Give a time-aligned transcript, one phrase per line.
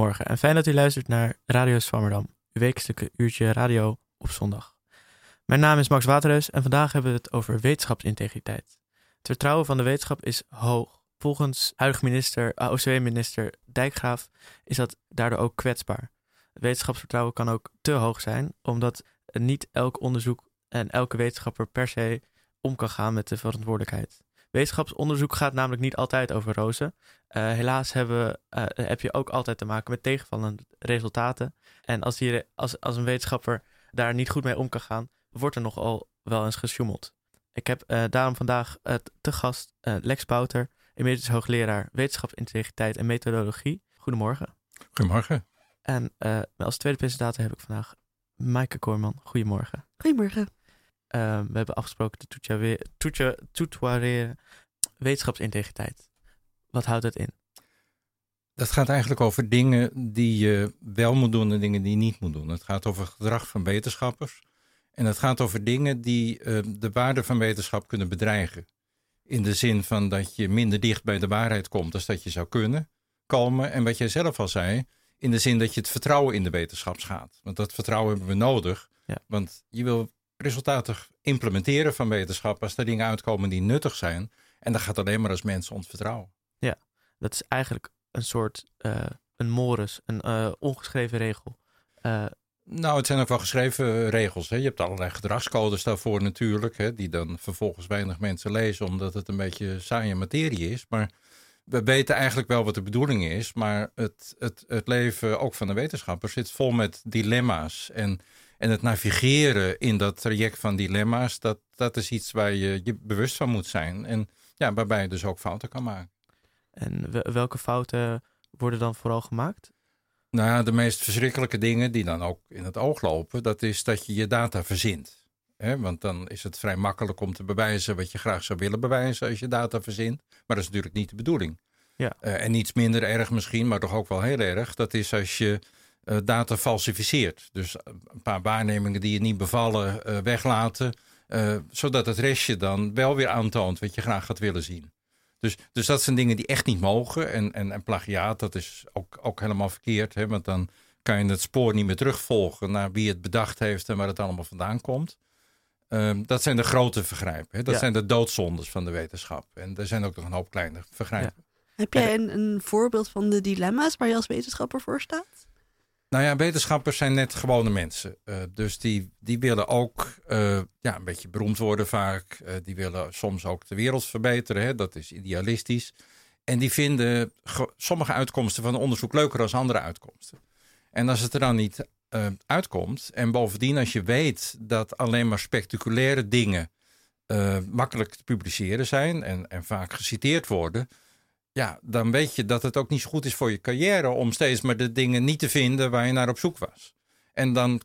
[0.00, 4.76] Goedemorgen en fijn dat u luistert naar Radio Swammerdam, uw wekelijkse uurtje radio op zondag.
[5.44, 8.78] Mijn naam is Max Waterhuis en vandaag hebben we het over wetenschapsintegriteit.
[8.92, 11.02] Het vertrouwen van de wetenschap is hoog.
[11.18, 14.28] Volgens huidig minister, OCW-minister Dijkgraaf
[14.64, 16.10] is dat daardoor ook kwetsbaar.
[16.52, 21.88] Het wetenschapsvertrouwen kan ook te hoog zijn, omdat niet elk onderzoek en elke wetenschapper per
[21.88, 22.22] se
[22.60, 24.22] om kan gaan met de verantwoordelijkheid.
[24.50, 26.94] Wetenschapsonderzoek gaat namelijk niet altijd over rozen.
[26.96, 31.54] Uh, helaas hebben, uh, heb je ook altijd te maken met tegenvallende resultaten.
[31.84, 35.56] En als, die, als, als een wetenschapper daar niet goed mee om kan gaan, wordt
[35.56, 37.14] er nogal wel eens gesjoemeld.
[37.52, 38.76] Ik heb uh, daarom vandaag
[39.20, 43.82] te gast Lex Bouter, emeritus hoogleraar wetenschapsintegriteit en methodologie.
[43.96, 44.56] Goedemorgen.
[44.90, 45.46] Goedemorgen.
[45.82, 46.14] En
[46.56, 47.94] als tweede presentator heb ik vandaag
[48.34, 49.20] Maaike Koorman.
[49.22, 49.88] Goedemorgen.
[49.96, 50.48] Goedemorgen.
[51.14, 54.38] Uh, we hebben afgesproken de tutoireren
[54.96, 56.08] wetenschapsintegriteit.
[56.70, 57.28] Wat houdt het in?
[58.54, 62.20] Dat gaat eigenlijk over dingen die je wel moet doen en dingen die je niet
[62.20, 62.48] moet doen.
[62.48, 64.42] Het gaat over gedrag van wetenschappers.
[64.90, 68.66] En het gaat over dingen die uh, de waarde van wetenschap kunnen bedreigen.
[69.22, 72.30] In de zin van dat je minder dicht bij de waarheid komt als dat je
[72.30, 72.90] zou kunnen
[73.26, 73.72] komen.
[73.72, 74.84] En wat jij zelf al zei,
[75.18, 77.40] in de zin dat je het vertrouwen in de wetenschap schaadt.
[77.42, 78.90] Want dat vertrouwen hebben we nodig.
[79.06, 79.18] Ja.
[79.26, 84.32] Want je wil resultaten implementeren van wetenschap als er dingen uitkomen die nuttig zijn.
[84.58, 86.32] En dat gaat alleen maar als mensen ons vertrouwen.
[86.58, 86.76] Ja,
[87.18, 91.58] dat is eigenlijk een soort uh, een morus, een uh, ongeschreven regel.
[92.02, 92.26] Uh,
[92.64, 94.48] nou, het zijn ook wel geschreven regels.
[94.48, 94.56] Hè.
[94.56, 99.28] Je hebt allerlei gedragscodes daarvoor natuurlijk, hè, die dan vervolgens weinig mensen lezen, omdat het
[99.28, 100.86] een beetje saaie materie is.
[100.88, 101.10] Maar
[101.64, 105.66] we weten eigenlijk wel wat de bedoeling is, maar het, het, het leven ook van
[105.66, 107.90] de wetenschappers zit vol met dilemma's.
[107.90, 108.20] En
[108.60, 112.98] en het navigeren in dat traject van dilemma's, dat, dat is iets waar je je
[113.00, 114.06] bewust van moet zijn.
[114.06, 116.10] En ja, waarbij je dus ook fouten kan maken.
[116.70, 119.70] En welke fouten worden dan vooral gemaakt?
[120.30, 123.84] Nou ja, de meest verschrikkelijke dingen die dan ook in het oog lopen, dat is
[123.84, 125.24] dat je je data verzint.
[125.56, 129.28] want dan is het vrij makkelijk om te bewijzen wat je graag zou willen bewijzen
[129.28, 130.22] als je data verzint.
[130.28, 131.60] Maar dat is natuurlijk niet de bedoeling.
[131.96, 132.12] Ja.
[132.20, 134.74] Uh, en iets minder erg misschien, maar toch ook wel heel erg.
[134.74, 135.58] Dat is als je
[136.24, 137.48] data falsificeert.
[137.52, 140.94] Dus eh, een paar waarnemingen die je niet bevallen uh, weglaten.
[141.70, 144.90] zodat het restje dan wel weer aantoont wat je graag gaat willen zien.
[145.40, 147.32] Dus, dus dat zijn dingen die echt niet mogen.
[147.32, 150.14] En, en, en plagiaat, dat is ook, ook helemaal verkeerd.
[150.14, 150.26] Hè?
[150.26, 150.68] Want dan
[151.02, 154.18] kan je het spoor niet meer terugvolgen naar wie het bedacht heeft en waar het
[154.18, 155.18] allemaal vandaan komt.
[155.88, 157.58] Um, dat zijn de grote vergrijpen.
[157.58, 157.62] Hè?
[157.62, 159.46] Dat zijn de doodzondes van de wetenschap.
[159.54, 161.44] En er zijn ook nog een hoop kleine vergrijpen.
[161.74, 165.48] Heb jij een, een voorbeeld van de dilemma's waar je als wetenschapper voor staat?
[166.10, 168.16] Nou ja, wetenschappers zijn net gewone mensen.
[168.24, 172.40] Uh, dus die, die willen ook uh, ja, een beetje beroemd worden vaak.
[172.42, 174.62] Uh, die willen soms ook de wereld verbeteren.
[174.62, 174.74] Hè?
[174.74, 175.94] Dat is idealistisch.
[176.44, 177.32] En die vinden
[177.76, 180.38] sommige uitkomsten van onderzoek leuker dan andere uitkomsten.
[180.90, 181.86] En als het er dan niet
[182.46, 186.70] uitkomt, en bovendien als je weet dat alleen maar spectaculaire dingen
[187.70, 190.88] makkelijk te publiceren zijn en, en vaak geciteerd worden,
[191.52, 194.32] ja, dan weet je dat het ook niet zo goed is voor je carrière om
[194.32, 196.94] steeds maar de dingen niet te vinden waar je naar op zoek was.
[197.32, 197.80] En dan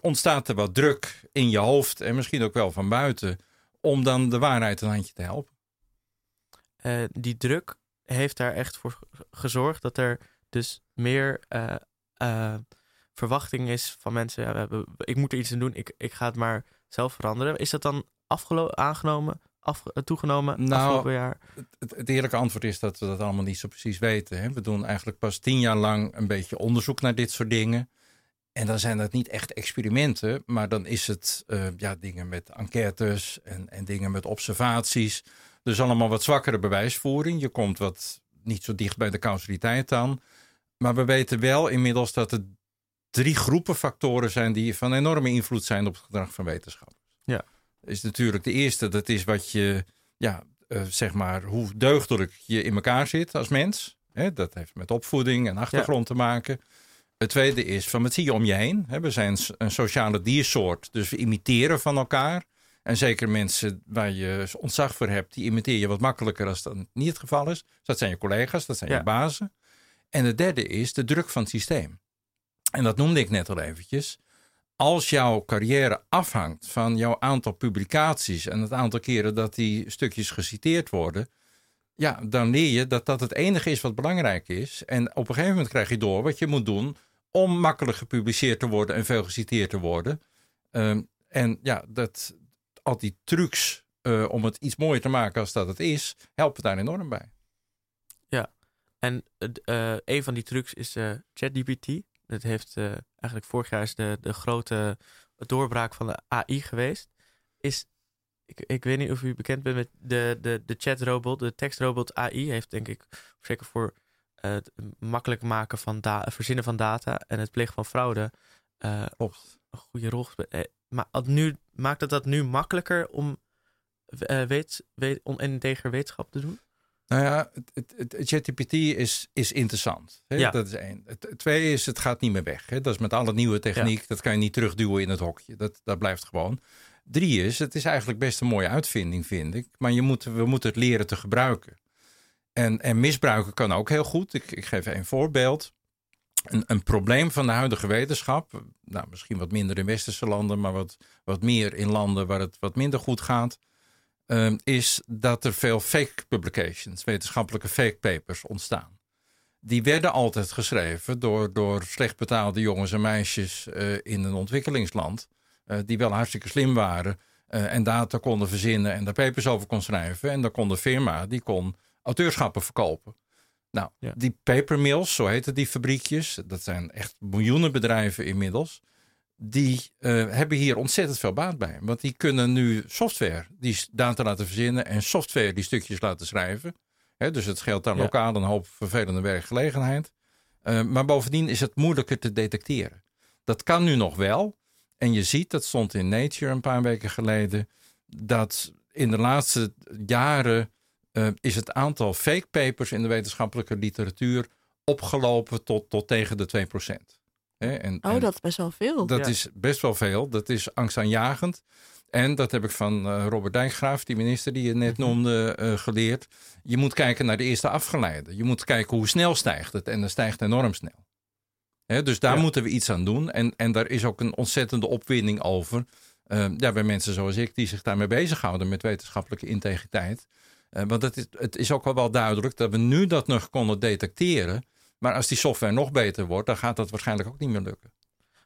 [0.00, 3.38] ontstaat er wat druk in je hoofd en misschien ook wel van buiten
[3.80, 5.52] om dan de waarheid een handje te helpen.
[6.82, 7.74] Uh, die druk
[8.04, 8.98] heeft daar echt voor
[9.30, 11.74] gezorgd dat er dus meer uh,
[12.22, 12.54] uh,
[13.14, 14.44] verwachting is van mensen.
[14.44, 14.68] Ja,
[14.98, 17.56] ik moet er iets aan doen, ik, ik ga het maar zelf veranderen.
[17.56, 18.04] Is dat dan
[18.74, 19.51] aangenomen eh,
[20.04, 21.38] toegenomen nou, afgelopen jaar?
[21.78, 24.40] Het, het, eerlijke antwoord is dat we dat allemaal niet zo precies weten.
[24.42, 24.52] Hè?
[24.52, 27.90] We doen eigenlijk pas tien jaar lang een beetje onderzoek naar dit soort dingen.
[28.52, 32.50] En dan zijn dat niet echt experimenten, maar dan is het uh, ja, dingen met
[32.50, 35.24] enquêtes en, en dingen met observaties.
[35.62, 37.40] Dus allemaal wat zwakkere bewijsvoering.
[37.40, 40.20] Je komt wat niet zo dicht bij de causaliteit aan.
[40.76, 42.44] Maar we weten wel inmiddels dat er
[43.10, 47.00] drie groepen factoren zijn die van enorme invloed zijn op het gedrag van wetenschappers.
[47.22, 47.44] Ja
[47.84, 48.88] is natuurlijk de eerste.
[48.88, 49.84] Dat is wat je,
[50.16, 53.96] ja, uh, zeg maar, hoe deugdelijk je in elkaar zit als mens.
[54.12, 56.60] Hè, dat heeft met opvoeding en achtergrond te maken.
[57.18, 58.84] Het tweede is van wat zie je om je heen.
[58.88, 62.44] Hè, we zijn een sociale diersoort, dus we imiteren van elkaar.
[62.82, 66.76] En zeker mensen waar je ontzag voor hebt, die imiteer je wat makkelijker als dat
[66.92, 67.62] niet het geval is.
[67.62, 69.52] Dus dat zijn je collega's, dat zijn je bazen.
[70.10, 72.00] En het derde is de druk van het systeem.
[72.70, 74.18] En dat noemde ik net al eventjes
[74.76, 80.30] als jouw carrière afhangt van jouw aantal publicaties en het aantal keren dat die stukjes
[80.30, 81.28] geciteerd worden,
[81.94, 84.84] ja, dan leer je dat dat het enige is wat belangrijk is.
[84.84, 86.96] En op een gegeven moment krijg je door wat je moet doen
[87.30, 90.22] om makkelijk gepubliceerd te worden en veel geciteerd te worden.
[90.70, 92.36] Um, en ja, dat,
[92.82, 96.62] al die trucs uh, om het iets mooier te maken als dat het is, helpen
[96.62, 97.30] daar enorm bij.
[98.28, 98.52] Ja,
[98.98, 99.24] En
[99.64, 101.86] uh, een van die trucs is uh, ChatGPT.
[102.32, 102.84] Dat heeft uh,
[103.16, 104.98] eigenlijk vorig jaar is de, de grote
[105.36, 107.10] doorbraak van de AI geweest.
[107.58, 107.86] Is,
[108.44, 112.14] ik, ik weet niet of u bekend bent met de, de, de chatrobot, de tekstrobot
[112.14, 112.50] AI.
[112.50, 113.04] Heeft denk ik
[113.40, 113.94] zeker voor
[114.34, 118.32] het makkelijk maken van verzinnen van data en het plegen van fraude
[118.78, 119.32] een
[119.70, 120.68] goede rol gespeeld.
[120.88, 123.40] Maar nu, maakt het dat nu makkelijker om,
[124.46, 126.60] weet, weet, om integer wetenschap te doen?
[127.12, 130.22] Nou ja, het, het, het ChatGPT is, is interessant.
[130.26, 130.36] Hè?
[130.36, 130.50] Ja.
[130.50, 131.02] Dat is één.
[131.06, 132.66] Het, twee is, het gaat niet meer weg.
[132.66, 132.80] Hè?
[132.80, 135.56] Dat is met alle nieuwe techniek, dat kan je niet terugduwen in het hokje.
[135.56, 136.60] Dat, dat blijft gewoon.
[137.04, 139.68] Drie is, het is eigenlijk best een mooie uitvinding, vind ik.
[139.78, 141.78] Maar je moet, we moeten het leren te gebruiken.
[142.52, 144.34] En, en misbruiken kan ook heel goed.
[144.34, 145.72] Ik, ik geef een voorbeeld.
[146.42, 150.72] Een, een probleem van de huidige wetenschap, nou, misschien wat minder in westerse landen, maar
[150.72, 153.58] wat, wat meer in landen waar het wat minder goed gaat,
[154.32, 158.98] Ehm, is dat er veel fake publications, wetenschappelijke fake papers ontstaan.
[159.60, 165.28] Die werden altijd geschreven door, door slecht betaalde jongens en meisjes uh, in een ontwikkelingsland,
[165.66, 167.18] uh, die wel hartstikke slim waren
[167.48, 170.30] uh, en data konden verzinnen en daar papers over kon schrijven.
[170.30, 173.16] En dan kon de firma, die kon auteurschappen verkopen.
[173.70, 174.12] Nou, ja.
[174.16, 178.82] die papermills, zo heten die fabriekjes, dat zijn echt miljoenen bedrijven inmiddels
[179.44, 181.78] die uh, hebben hier ontzettend veel baat bij.
[181.80, 186.74] Want die kunnen nu software die data laten verzinnen en software die stukjes laten schrijven.
[187.16, 187.94] Dus het scheelt ja.
[187.94, 190.12] lokaal een hoop vervelende werkgelegenheid.
[190.62, 193.04] Uh, maar bovendien is het moeilijker te detecteren.
[193.44, 194.58] Dat kan nu nog wel.
[194.98, 197.68] En je ziet, dat stond in Nature een paar weken geleden,
[198.06, 199.74] dat in de laatste
[200.06, 200.72] jaren
[201.12, 204.46] uh, is het aantal fake papers in de wetenschappelijke literatuur
[204.84, 206.66] opgelopen tot, tot tegen de
[207.12, 207.21] 2%.
[207.62, 209.06] En, oh, dat is best wel veel.
[209.06, 210.28] Dat is best wel veel.
[210.28, 211.62] Dat is angstaanjagend.
[212.10, 215.08] En dat heb ik van uh, Robert Dijkgraaf, die minister die je net mhm.
[215.08, 216.28] noemde, uh, geleerd.
[216.62, 218.36] Je moet kijken naar de eerste afgeleide.
[218.36, 219.88] Je moet kijken hoe snel stijgt het.
[219.88, 221.06] En dat stijgt enorm snel.
[221.86, 222.40] Hè, dus daar ja.
[222.40, 223.30] moeten we iets aan doen.
[223.30, 225.84] En, en daar is ook een ontzettende opwinding over.
[226.26, 230.26] Uh, ja, bij mensen zoals ik, die zich daarmee bezighouden met wetenschappelijke integriteit.
[230.70, 233.78] want het is, het is ook wel, wel duidelijk dat we nu dat nog konden
[233.78, 234.62] detecteren.
[235.02, 237.92] Maar als die software nog beter wordt, dan gaat dat waarschijnlijk ook niet meer lukken.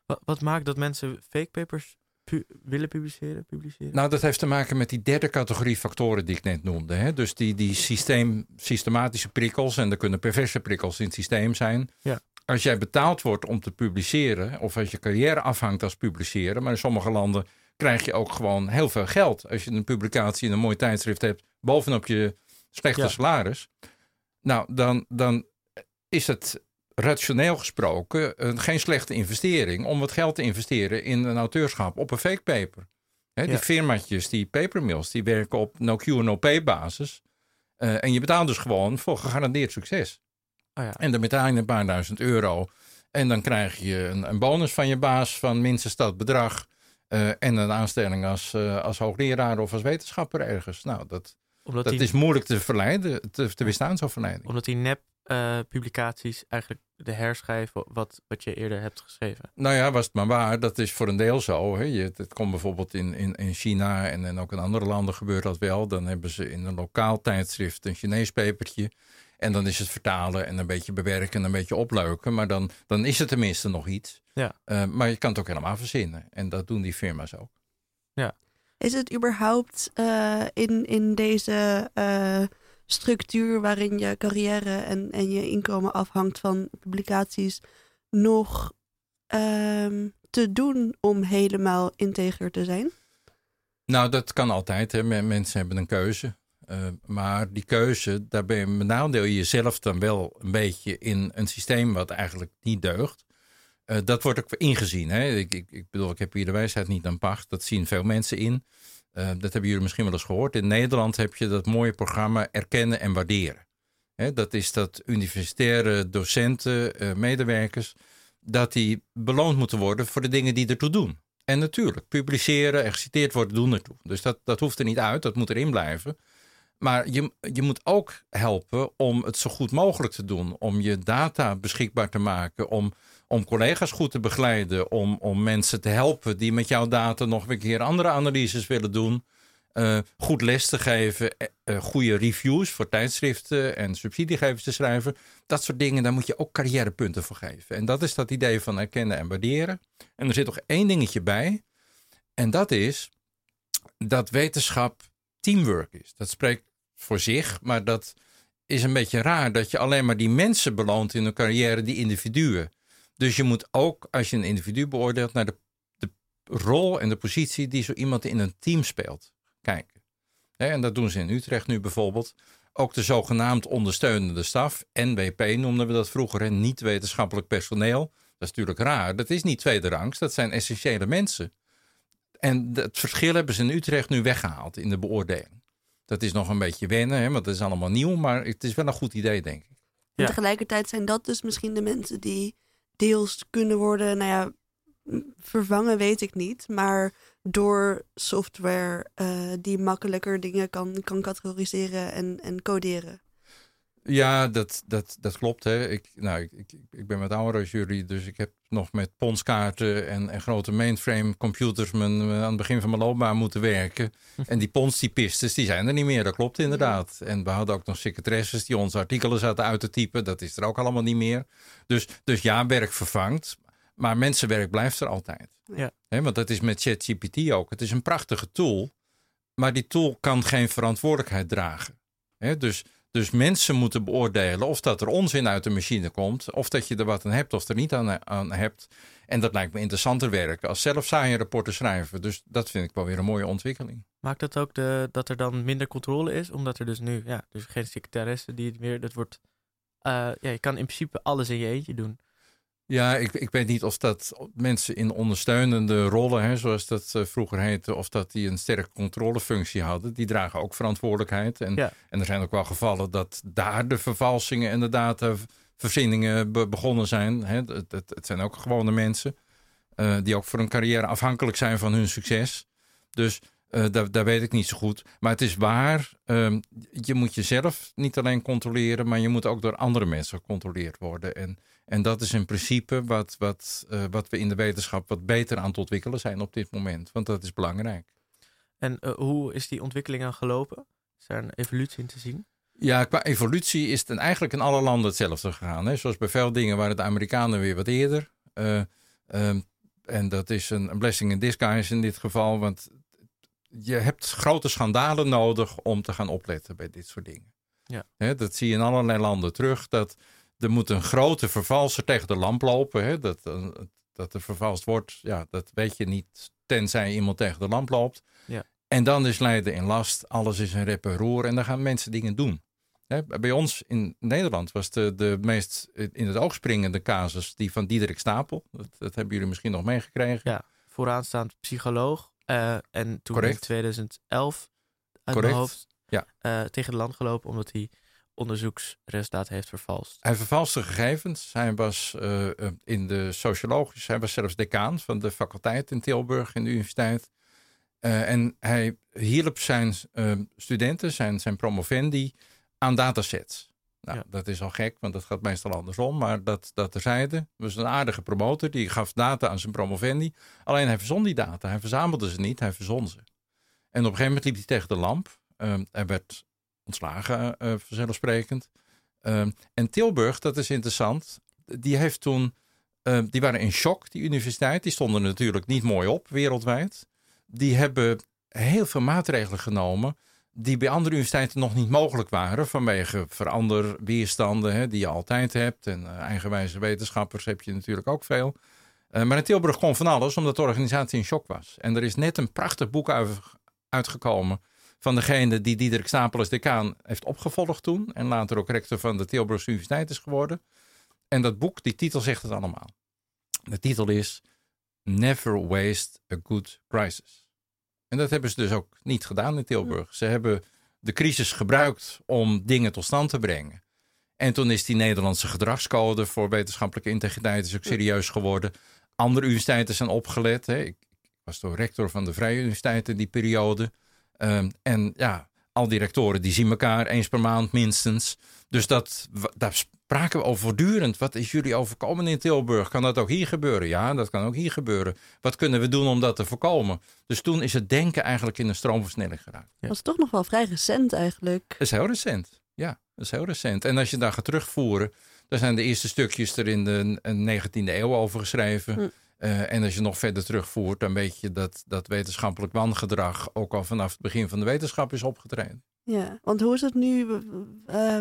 [0.06, 3.94] Wat, wat maakt dat mensen fake papers pu willen publiceren, publiceren?
[3.94, 6.94] Nou, dat heeft te maken met die derde categorie factoren die ik net noemde.
[6.94, 7.12] Hè?
[7.12, 11.88] Dus die, die systeem, systematische prikkels, en er kunnen perverse prikkels in het systeem zijn.
[12.00, 12.20] Ja.
[12.44, 16.72] Als jij betaald wordt om te publiceren, of als je carrière afhangt als publiceren, maar
[16.72, 19.48] in sommige landen krijg je ook gewoon heel veel geld.
[19.48, 22.36] Als je een publicatie in een mooi tijdschrift hebt, bovenop je
[22.70, 23.08] slechte ja.
[23.08, 23.68] salaris.
[24.40, 25.44] Nou, dan, dan
[26.08, 26.64] is het
[26.94, 32.10] rationeel gesproken een, geen slechte investering om wat geld te investeren in een auteurschap op
[32.10, 32.88] een fake paper.
[33.32, 33.58] He, die ja.
[33.58, 37.22] firmaatjes, die papermills, die werken op no Q no pay basis.
[37.78, 40.20] Uh, en je betaalt dus gewoon voor gegarandeerd succes.
[40.74, 40.94] Oh ja.
[40.94, 42.66] En dan betaal je een paar duizend euro.
[43.10, 46.66] En dan krijg je een, een bonus van je baas van minstens dat bedrag.
[47.08, 50.84] Uh, en een aanstelling als, uh, als hoogleraar of als wetenschapper ergens.
[50.84, 52.02] Nou, dat, Omdat dat die...
[52.02, 54.46] is moeilijk te verleiden, te, te weerstaan, zo'n verleiding.
[54.46, 59.50] Omdat die nep uh, publicaties eigenlijk de herschrijven wat, wat je eerder hebt geschreven.
[59.54, 60.60] Nou ja, was het maar waar.
[60.60, 61.76] Dat is voor een deel zo.
[61.76, 61.84] Hè.
[61.84, 65.42] Je, het komt bijvoorbeeld in, in, in China en, en ook in andere landen gebeurt
[65.42, 65.88] dat wel.
[65.88, 68.90] Dan hebben ze in een lokaal tijdschrift een Chinees pepertje.
[69.38, 72.34] En dan is het vertalen en een beetje bewerken en een beetje opleuken.
[72.34, 74.22] Maar dan, dan is het tenminste nog iets.
[74.32, 74.52] Ja.
[74.66, 76.26] Uh, maar je kan het ook helemaal verzinnen.
[76.30, 77.50] En dat doen die firma's ook.
[78.14, 78.36] Ja.
[78.78, 81.90] Is het überhaupt uh, in, in deze
[82.86, 87.60] structuur waarin je carrière en, en je inkomen afhangt van publicaties
[88.10, 88.72] nog
[89.34, 92.90] um, te doen om helemaal integer te zijn?
[93.84, 94.92] Nou, dat kan altijd.
[94.92, 95.02] Hè.
[95.22, 96.36] Mensen hebben een keuze.
[96.70, 101.30] Uh, maar die keuze, daar ben je, benadeel je jezelf dan wel een beetje in
[101.34, 103.24] een systeem wat eigenlijk niet deugt.
[103.86, 105.10] Uh, dat wordt ook ingezien.
[105.10, 105.28] Hè.
[105.28, 107.50] Ik, ik, ik, bedoel, ik heb hier de wijsheid niet aan pacht.
[107.50, 108.64] Dat zien veel mensen in.
[109.18, 110.56] Uh, dat hebben jullie misschien wel eens gehoord.
[110.56, 113.66] In Nederland heb je dat mooie programma Erkennen en Waarderen.
[114.34, 117.94] Dat is dat universitaire docenten, uh, medewerkers,
[118.40, 121.18] dat die beloond moeten worden voor de dingen die ertoe doen.
[121.44, 123.96] En natuurlijk, publiceren en geciteerd worden doen ertoe.
[124.02, 126.16] Dus dat, dat hoeft er niet uit, dat moet erin blijven.
[126.78, 130.56] Maar je, je moet ook helpen om het zo goed mogelijk te doen.
[130.58, 132.68] Om je data beschikbaar te maken.
[132.68, 132.92] Om
[133.26, 137.48] om collega's goed te begeleiden, om, om mensen te helpen die met jouw data nog
[137.48, 139.24] een keer andere analyses willen doen.
[139.72, 145.16] Uh, goed les te geven, uh, goede reviews voor tijdschriften en subsidiegevers te schrijven.
[145.46, 147.76] Dat soort dingen, daar moet je ook carrièrepunten voor geven.
[147.76, 149.80] En dat is dat idee van erkennen en waarderen.
[150.14, 151.62] En er zit nog één dingetje bij.
[152.34, 153.10] En dat is
[153.98, 155.02] dat wetenschap
[155.40, 156.14] teamwork is.
[156.16, 156.62] Dat spreekt
[156.94, 158.14] voor zich, maar dat
[158.66, 161.96] is een beetje raar dat je alleen maar die mensen beloont in een carrière, die
[161.96, 162.70] individuen.
[163.16, 165.58] Dus je moet ook, als je een individu beoordeelt, naar de,
[165.96, 166.10] de
[166.44, 170.02] rol en de positie die zo iemand in een team speelt kijken.
[170.56, 172.34] en dat doen ze in Utrecht nu bijvoorbeeld.
[172.72, 178.12] Ook de zogenaamd ondersteunende staf, NWP noemden we dat vroeger, en niet wetenschappelijk personeel.
[178.14, 179.16] Dat is natuurlijk raar.
[179.16, 181.52] Dat is niet tweede rangs, dat zijn essentiële mensen.
[182.38, 185.62] En het verschil hebben ze in Utrecht nu weggehaald in de beoordeling.
[186.04, 188.74] Dat is nog een beetje wennen, hè, want dat is allemaal nieuw, maar het is
[188.74, 189.76] wel een goed idee, denk ik.
[190.14, 192.56] En tegelijkertijd zijn dat dus misschien de mensen die
[192.96, 194.52] deels kunnen worden, nou ja,
[195.40, 202.40] vervangen weet ik niet, maar door software uh, die makkelijker dingen kan, kan categoriseren en,
[202.40, 203.20] en coderen.
[204.08, 205.64] Ja, dat, dat, dat klopt.
[205.64, 205.88] Hè.
[205.88, 210.08] Ik, nou, ik, ik, ik ben ouder als jullie, dus ik heb nog met ponskaarten
[210.08, 214.12] en, en grote mainframe computers mijn, aan het begin van mijn loopbaan moeten werken.
[214.46, 216.24] En die ponstypistes, die zijn er niet meer.
[216.24, 217.20] Dat klopt inderdaad.
[217.24, 220.24] En we hadden ook nog secretaresses die onze artikelen zaten uit te typen.
[220.24, 221.46] Dat is er ook allemaal niet meer.
[221.86, 223.56] Dus, dus ja, werk vervangt.
[223.94, 225.48] Maar mensenwerk blijft er altijd.
[225.74, 225.90] Ja.
[226.08, 227.70] want dat is met ChatGPT ook.
[227.70, 228.94] Het is een prachtige tool.
[229.54, 231.98] Maar die tool kan geen verantwoordelijkheid dragen.
[232.58, 236.88] dus dus mensen moeten beoordelen of dat er onzin uit de machine komt, of dat
[236.88, 238.88] je er wat aan hebt of er niet aan, aan hebt.
[239.26, 242.22] En dat lijkt me interessanter werken als zelf rapporten schrijven.
[242.22, 244.04] Dus dat vind ik wel weer een mooie ontwikkeling.
[244.20, 247.44] Maakt dat ook de, dat er dan minder controle is, omdat er dus nu ja,
[247.50, 249.40] dus geen secretaresse die het meer, dat wordt,
[250.02, 252.18] uh, ja, je kan in principe alles in je eentje doen.
[252.86, 257.24] Ja, ik, ik weet niet of dat mensen in ondersteunende rollen, hè, zoals dat uh,
[257.24, 260.12] vroeger heette, of dat die een sterke controlefunctie hadden.
[260.12, 261.60] Die dragen ook verantwoordelijkheid.
[261.60, 267.06] En, en er zijn ook wel gevallen dat daar de vervalsingen en de dataverzinningen begonnen
[267.06, 267.44] zijn.
[267.44, 267.56] Hè.
[267.56, 269.36] Het, het, het, zijn ook gewone mensen
[269.96, 272.66] uh, die ook voor een carrière afhankelijk zijn van hun succes.
[273.10, 273.40] Dus
[273.70, 275.04] uh, daar, daar, weet ik niet zo goed.
[275.20, 276.56] Maar het is waar, uh,
[276.90, 281.34] je moet jezelf niet alleen controleren, maar je moet ook door andere mensen gecontroleerd worden.
[281.34, 285.26] En en dat is in principe wat, wat, uh, wat we in de wetenschap wat
[285.26, 287.12] beter aan het ontwikkelen zijn op dit moment.
[287.12, 288.12] Want dat is belangrijk.
[288.78, 290.86] En uh, hoe is die ontwikkeling aan gelopen?
[291.20, 292.46] Is er een evolutie in te zien?
[292.78, 295.86] Ja, qua evolutie is het eigenlijk in alle landen hetzelfde gegaan.
[295.86, 295.96] Hè?
[295.96, 298.30] Zoals bij veel dingen waren de Amerikanen weer wat eerder.
[298.54, 298.80] Uh,
[300.04, 302.58] en dat is een, een blessing in disguise in dit geval.
[302.58, 302.88] Want
[303.68, 307.52] je hebt grote schandalen nodig om te gaan opletten bij dit soort dingen.
[307.84, 308.04] Ja.
[308.16, 309.88] Hè, dat zie je in allerlei landen terug.
[309.88, 310.16] Dat
[310.58, 313.04] er moet een grote vervalser tegen de lamp lopen.
[313.04, 313.18] Hè?
[313.18, 313.68] Dat, eh,
[314.12, 318.22] dat er vervalst wordt, ja, dat weet je niet tenzij iemand tegen de lamp loopt.
[318.46, 318.64] Ja.
[318.88, 321.82] En dan is lijden in last, alles is een rep en roer en dan gaan
[321.82, 322.62] mensen dingen doen.
[323.26, 327.86] bij ons in Nederland was de, de meest in het oog springende casus die van
[327.86, 328.64] Diederik Stapel.
[328.70, 330.50] Dat, dat hebben jullie misschien nog meegekregen.
[330.50, 332.32] Ja, vooraanstaand psycholoog.
[332.46, 334.70] Uh, en toen in 2011
[335.24, 336.26] uit mijn hoofd ja.
[336.40, 337.90] uh, tegen de land gelopen omdat hij
[338.36, 340.16] onderzoeksresultaat heeft vervalst.
[340.20, 341.52] Hij vervalste gegevens.
[341.52, 342.48] Hij was uh,
[342.84, 347.30] in de sociologische, hij was zelfs decaan van de faculteit in Tilburg in de universiteit.
[348.00, 352.34] Uh, en hij hielp zijn uh, studenten, zijn, zijn promovendi,
[352.78, 353.70] aan datasets.
[354.00, 354.24] Nou, ja.
[354.26, 356.18] dat is al gek, want dat gaat meestal andersom.
[356.18, 357.46] Maar dat, dat terzijde.
[357.56, 360.32] was een aardige promotor, die gaf data aan zijn promovendi.
[360.64, 361.68] Alleen hij verzon die data.
[361.68, 363.18] Hij verzamelde ze niet, hij verzon ze.
[363.90, 365.38] En op een gegeven moment liep hij tegen de lamp.
[365.58, 366.44] Uh, hij werd
[366.86, 368.68] ontslagen, uh, vanzelfsprekend.
[369.22, 372.54] Uh, en Tilburg, dat is interessant, die heeft toen,
[373.02, 374.82] uh, die waren in shock, die universiteit.
[374.82, 377.06] Die stonden natuurlijk niet mooi op wereldwijd.
[377.46, 380.16] Die hebben heel veel maatregelen genomen
[380.52, 385.86] die bij andere universiteiten nog niet mogelijk waren vanwege veranderweerstanden hè, die je altijd hebt.
[385.86, 388.54] En uh, eigenwijze wetenschappers heb je natuurlijk ook veel.
[389.10, 391.76] Maar in Tilburg kon van alles omdat de organisatie in shock was.
[391.78, 393.10] En er is net een prachtig boek
[393.88, 394.60] uitgekomen
[394.98, 398.12] van degene die Diederik Stapel als decaan heeft opgevolgd toen.
[398.12, 400.62] En later ook rector van de Tilburgse Universiteit is geworden.
[401.28, 402.88] En dat boek, die titel zegt het allemaal.
[403.62, 404.42] De titel is
[405.02, 407.46] Never Waste a Good Crisis.
[408.08, 410.14] En dat hebben ze dus ook niet gedaan in Tilburg.
[410.14, 410.64] Ze hebben
[410.98, 413.82] de crisis gebruikt om dingen tot stand te brengen.
[414.36, 418.72] En toen is die Nederlandse gedragscode voor wetenschappelijke integriteit is ook serieus geworden.
[419.14, 420.66] Andere universiteiten zijn opgelet.
[420.66, 420.82] Hè.
[420.82, 420.96] Ik
[421.44, 423.92] was door rector van de Vrije Universiteit in die periode.
[424.38, 428.38] Um, en ja, al die rectoren die zien elkaar eens per maand minstens.
[428.68, 431.18] Dus dat, daar spraken we over voortdurend.
[431.18, 432.88] Wat is jullie overkomen in Tilburg?
[432.88, 433.88] Kan dat ook hier gebeuren?
[433.88, 435.16] Ja, dat kan ook hier gebeuren.
[435.40, 437.00] Wat kunnen we doen om dat te voorkomen?
[437.26, 439.70] Dus toen is het denken eigenlijk in een stroomversnelling geraakt.
[439.80, 441.64] Dat was toch nog wel vrij recent eigenlijk.
[441.68, 442.98] Dat is heel recent, ja.
[443.14, 443.84] Dat is heel recent.
[443.84, 445.12] En als je daar gaat terugvoeren,
[445.48, 448.94] dan zijn de eerste stukjes er in de 19e eeuw over geschreven.
[448.94, 449.08] Hm.
[449.38, 453.74] Uh, en als je nog verder terugvoert, dan weet je dat, dat wetenschappelijk wangedrag ook
[453.74, 455.82] al vanaf het begin van de wetenschap is opgetreden.
[456.02, 457.26] Ja, want hoe is het nu?
[457.86, 458.18] Uh,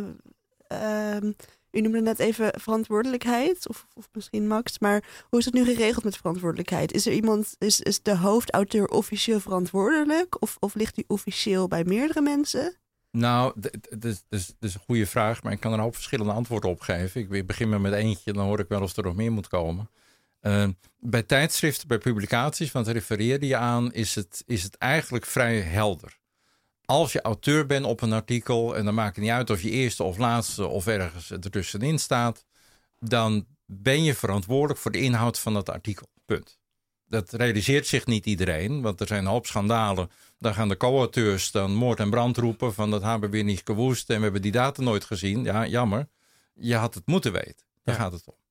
[0.68, 1.32] ehm,
[1.72, 6.04] u noemde net even verantwoordelijkheid, of, of misschien Max, maar hoe is het nu geregeld
[6.04, 6.94] met verantwoordelijkheid?
[6.94, 10.42] Is er iemand, is, is de hoofdauteur officieel verantwoordelijk?
[10.42, 12.76] Of, of ligt die officieel bij meerdere mensen?
[13.12, 13.54] Nou,
[13.98, 17.32] dat is, een goede vraag, maar ik kan er ook verschillende antwoorden op geven.
[17.32, 19.90] Ik begin maar met eentje, dan hoor ik wel of er nog meer moet komen.
[20.48, 20.68] Uh,
[21.00, 26.18] bij tijdschriften, bij publicaties, want refereerde je aan, is het, is het eigenlijk vrij helder.
[26.86, 29.70] Als je auteur bent op een artikel, en dan maakt het niet uit of je
[29.70, 32.46] eerste of laatste of ergens ertussenin staat,
[33.00, 36.08] dan ben je verantwoordelijk voor de inhoud van dat artikel.
[36.26, 36.58] Punt.
[37.08, 40.10] Dat realiseert zich niet iedereen, want er zijn een hoop schandalen.
[40.40, 43.62] Dan gaan de co-auteurs dan moord en brand roepen van dat hebben we weer niet
[43.64, 45.44] gewoest en we hebben die data nooit gezien.
[45.44, 46.08] Ja, jammer.
[46.54, 47.66] Je had het moeten weten.
[47.84, 48.45] Daar gaat het om.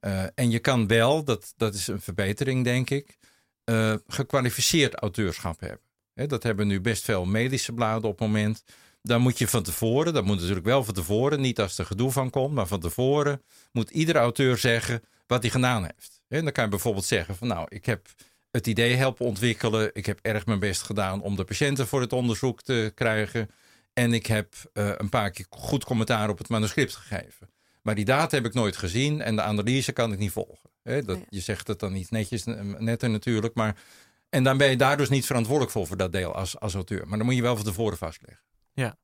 [0.00, 3.18] Uh, en je kan wel, dat, dat is een verbetering denk ik,
[3.64, 5.86] uh, gekwalificeerd auteurschap hebben.
[6.14, 8.64] He, dat hebben nu best veel medische bladen op het moment.
[9.02, 12.10] Dan moet je van tevoren, dat moet natuurlijk wel van tevoren, niet als er gedoe
[12.10, 13.42] van komt, maar van tevoren
[13.72, 16.20] moet iedere auteur zeggen wat hij gedaan heeft.
[16.28, 18.08] Dan kan je bijvoorbeeld zeggen van nou, ik heb
[18.50, 19.90] het idee helpen ontwikkelen.
[19.92, 23.50] Ik heb erg mijn best gedaan om de patiënten voor het onderzoek te krijgen.
[23.92, 27.50] En ik heb uh, een paar keer goed commentaar op het manuscript gegeven.
[27.82, 30.70] Maar die data heb ik nooit gezien en de analyse kan ik niet volgen.
[30.82, 32.44] He, dat, Je zegt het dan niet netjes,
[32.78, 33.54] netter natuurlijk.
[33.54, 33.82] Maar,
[34.28, 37.08] en dan ben je daar dus niet verantwoordelijk voor, voor dat deel als, als auteur.
[37.08, 38.44] Maar dan moet je wel van tevoren vastleggen.
[38.72, 38.96] Ja,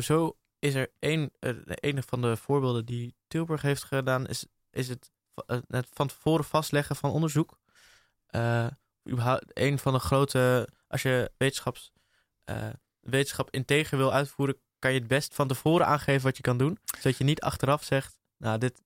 [0.00, 4.88] zo is er een, eh, een van de voorbeelden die Tilburg heeft gedaan, is, is
[4.88, 5.10] het,
[5.46, 7.58] eh, het van tevoren vastleggen van onderzoek.
[8.30, 8.66] Uh,
[9.52, 11.92] een van de grote, als je wetenschaps,
[12.50, 12.68] uh,
[13.00, 16.78] wetenschap integer wil uitvoeren, kan je het best van tevoren aangeven wat je kan doen.
[16.98, 18.82] Zodat je niet achteraf zegt, nou dit,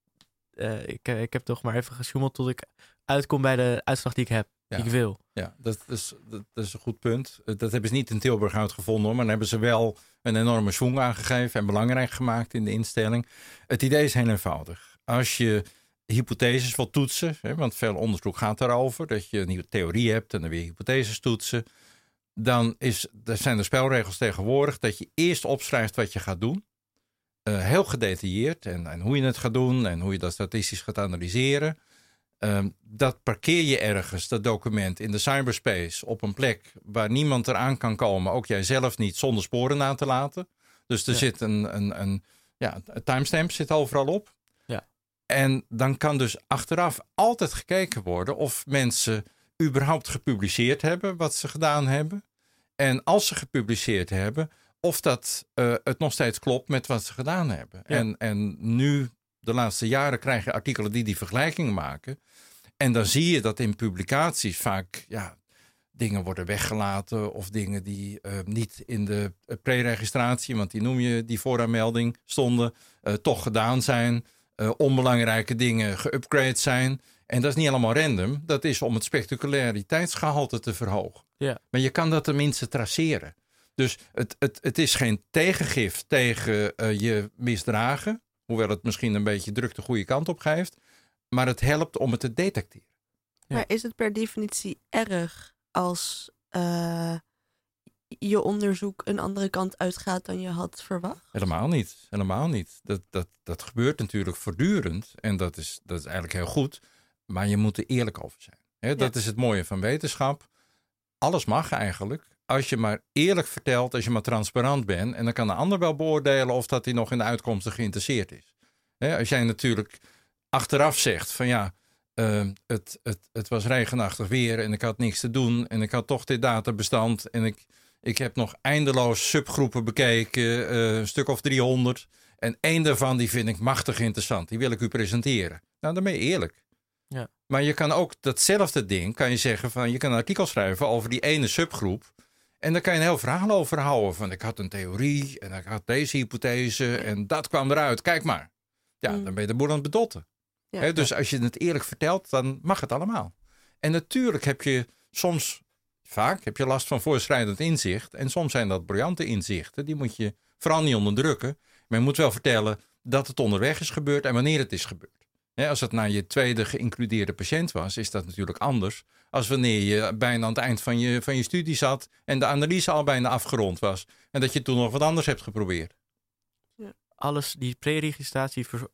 [0.55, 2.67] uh, ik, ik heb toch maar even gesjoemeld tot ik
[3.05, 5.21] uitkom bij de uitslag die ik heb, die ik wil.
[5.33, 7.41] Ja, dat is, dat, is een goed punt.
[7.45, 10.71] Dat hebben ze niet in Tilburg uitgevonden hoor, maar dan hebben ze wel een enorme
[10.71, 13.27] swing aangegeven en belangrijk gemaakt in de instelling.
[13.67, 14.99] Het idee is heel eenvoudig.
[15.05, 15.65] Als je
[16.07, 20.35] hypotheses wil toetsen, hè, want veel onderzoek gaat daarover, dat je een nieuwe theorie hebt
[20.35, 21.65] en dan weer hypotheses toetsen,
[22.35, 26.65] dan is, er zijn de spelregels tegenwoordig dat je eerst opschrijft wat je gaat doen.
[27.45, 30.81] Uh, heel gedetailleerd en, en, hoe je het gaat doen en hoe je dat statistisch
[30.81, 31.79] gaat analyseren.
[32.39, 37.49] Uh, dat parkeer je ergens, dat document, in de cyberspace op een plek waar niemand
[37.49, 40.49] eraan kan komen, ook jij zelf niet, zonder sporen na te laten.
[40.87, 42.25] Dus er zit een, een, een,
[42.57, 44.35] ja, een timestamp zit overal op.
[45.31, 49.25] En dan kan dus achteraf altijd gekeken worden of mensen
[49.61, 52.25] überhaupt gepubliceerd hebben wat ze gedaan hebben.
[52.77, 57.13] En als ze gepubliceerd hebben, of dat uh, het nog steeds klopt met wat ze
[57.13, 57.85] gedaan hebben.
[57.85, 59.09] En, en nu,
[59.41, 62.19] de laatste jaren, krijg je artikelen die die vergelijking maken.
[62.77, 65.39] En dan zie je dat in publicaties vaak ja,
[65.91, 71.25] dingen worden weggelaten of dingen die uh, niet in de pre-registratie, want die noem je
[71.25, 74.25] die vooraanmelding, stonden, uh, toch gedaan zijn
[74.77, 77.01] onbelangrijke dingen geüpgrade zijn.
[77.31, 78.43] En dat is niet allemaal random.
[78.47, 81.25] Dat is om het spectaculariteitsgehalte te verhogen.
[81.37, 81.59] Ja.
[81.71, 83.35] Maar je kan dat tenminste traceren.
[83.75, 88.23] Dus het, het, het is geen tegengif tegen uh, je misdragen.
[88.45, 90.77] Hoewel het misschien een beetje druk de goede kant op geeft.
[91.29, 92.87] Maar het helpt om het te detecteren.
[93.47, 93.55] Ja.
[93.57, 97.15] Maar is het per definitie erg als uh,
[98.09, 101.27] je onderzoek een andere kant uitgaat dan je had verwacht?
[101.33, 101.97] Helemaal niet.
[102.09, 102.81] Helemaal niet.
[102.83, 105.13] Dat, dat, dat gebeurt natuurlijk voortdurend.
[105.21, 106.81] En dat is, dat is eigenlijk heel goed.
[107.31, 108.59] Maar je moet er eerlijk over zijn.
[108.79, 110.49] He, dat is het mooie van wetenschap.
[111.19, 112.29] Alles mag eigenlijk.
[112.47, 115.15] Als je maar eerlijk vertelt, als je maar transparant bent.
[115.15, 118.33] En dan kan de ander wel beoordelen of dat hij nog in de uitkomsten geïnteresseerd
[118.33, 118.55] is.
[118.99, 119.99] He, als jij natuurlijk
[120.49, 121.75] achteraf zegt van ja,
[122.15, 125.67] uh, het, het, het was regenachtig weer en ik had niks te doen.
[125.67, 127.67] En ik had toch dit databestand en ik
[128.01, 132.07] ik heb nog eindeloos subgroepen bekeken, eh, een stuk of 300.
[132.39, 134.49] En één daarvan die vind ik machtig interessant.
[134.49, 135.63] Die wil ik u presenteren.
[135.81, 136.63] Nou, dan ben je eerlijk.
[137.15, 137.29] Ja.
[137.47, 140.89] Maar je kan ook datzelfde ding, kan je zeggen van, je kan een artikel schrijven
[140.89, 142.13] over die ene subgroep.
[142.59, 144.15] En daar kan je een heel verhaal over houden.
[144.15, 148.03] Van ik had een theorie en ik had deze hypothese en dat kwam eruit.
[148.03, 148.51] Kijk maar.
[148.99, 149.25] Ja, mm.
[149.25, 150.27] dan ben je de boel aan het bedotten.
[150.69, 153.35] Ja, dus als je het eerlijk vertelt, dan mag het allemaal.
[153.81, 155.63] En natuurlijk heb je soms
[156.11, 158.15] Vaak heb je last van voorschrijdend inzicht.
[158.15, 159.85] En soms zijn dat briljante inzichten.
[159.85, 161.59] Die moet je vooral niet onderdrukken.
[161.87, 165.20] Maar je moet wel vertellen dat het onderweg is gebeurd en wanneer het is gebeurd.
[165.55, 169.05] Als het naar je tweede geïncludeerde patiënt was, is dat natuurlijk anders.
[169.31, 172.47] Als wanneer je bijna aan het eind van je, van je studie zat en de
[172.47, 174.07] analyse al bijna afgerond was.
[174.31, 175.95] En dat je toen nog wat anders hebt geprobeerd.
[176.75, 176.93] Ja.
[177.15, 178.91] Alles, die pre-registratie voor,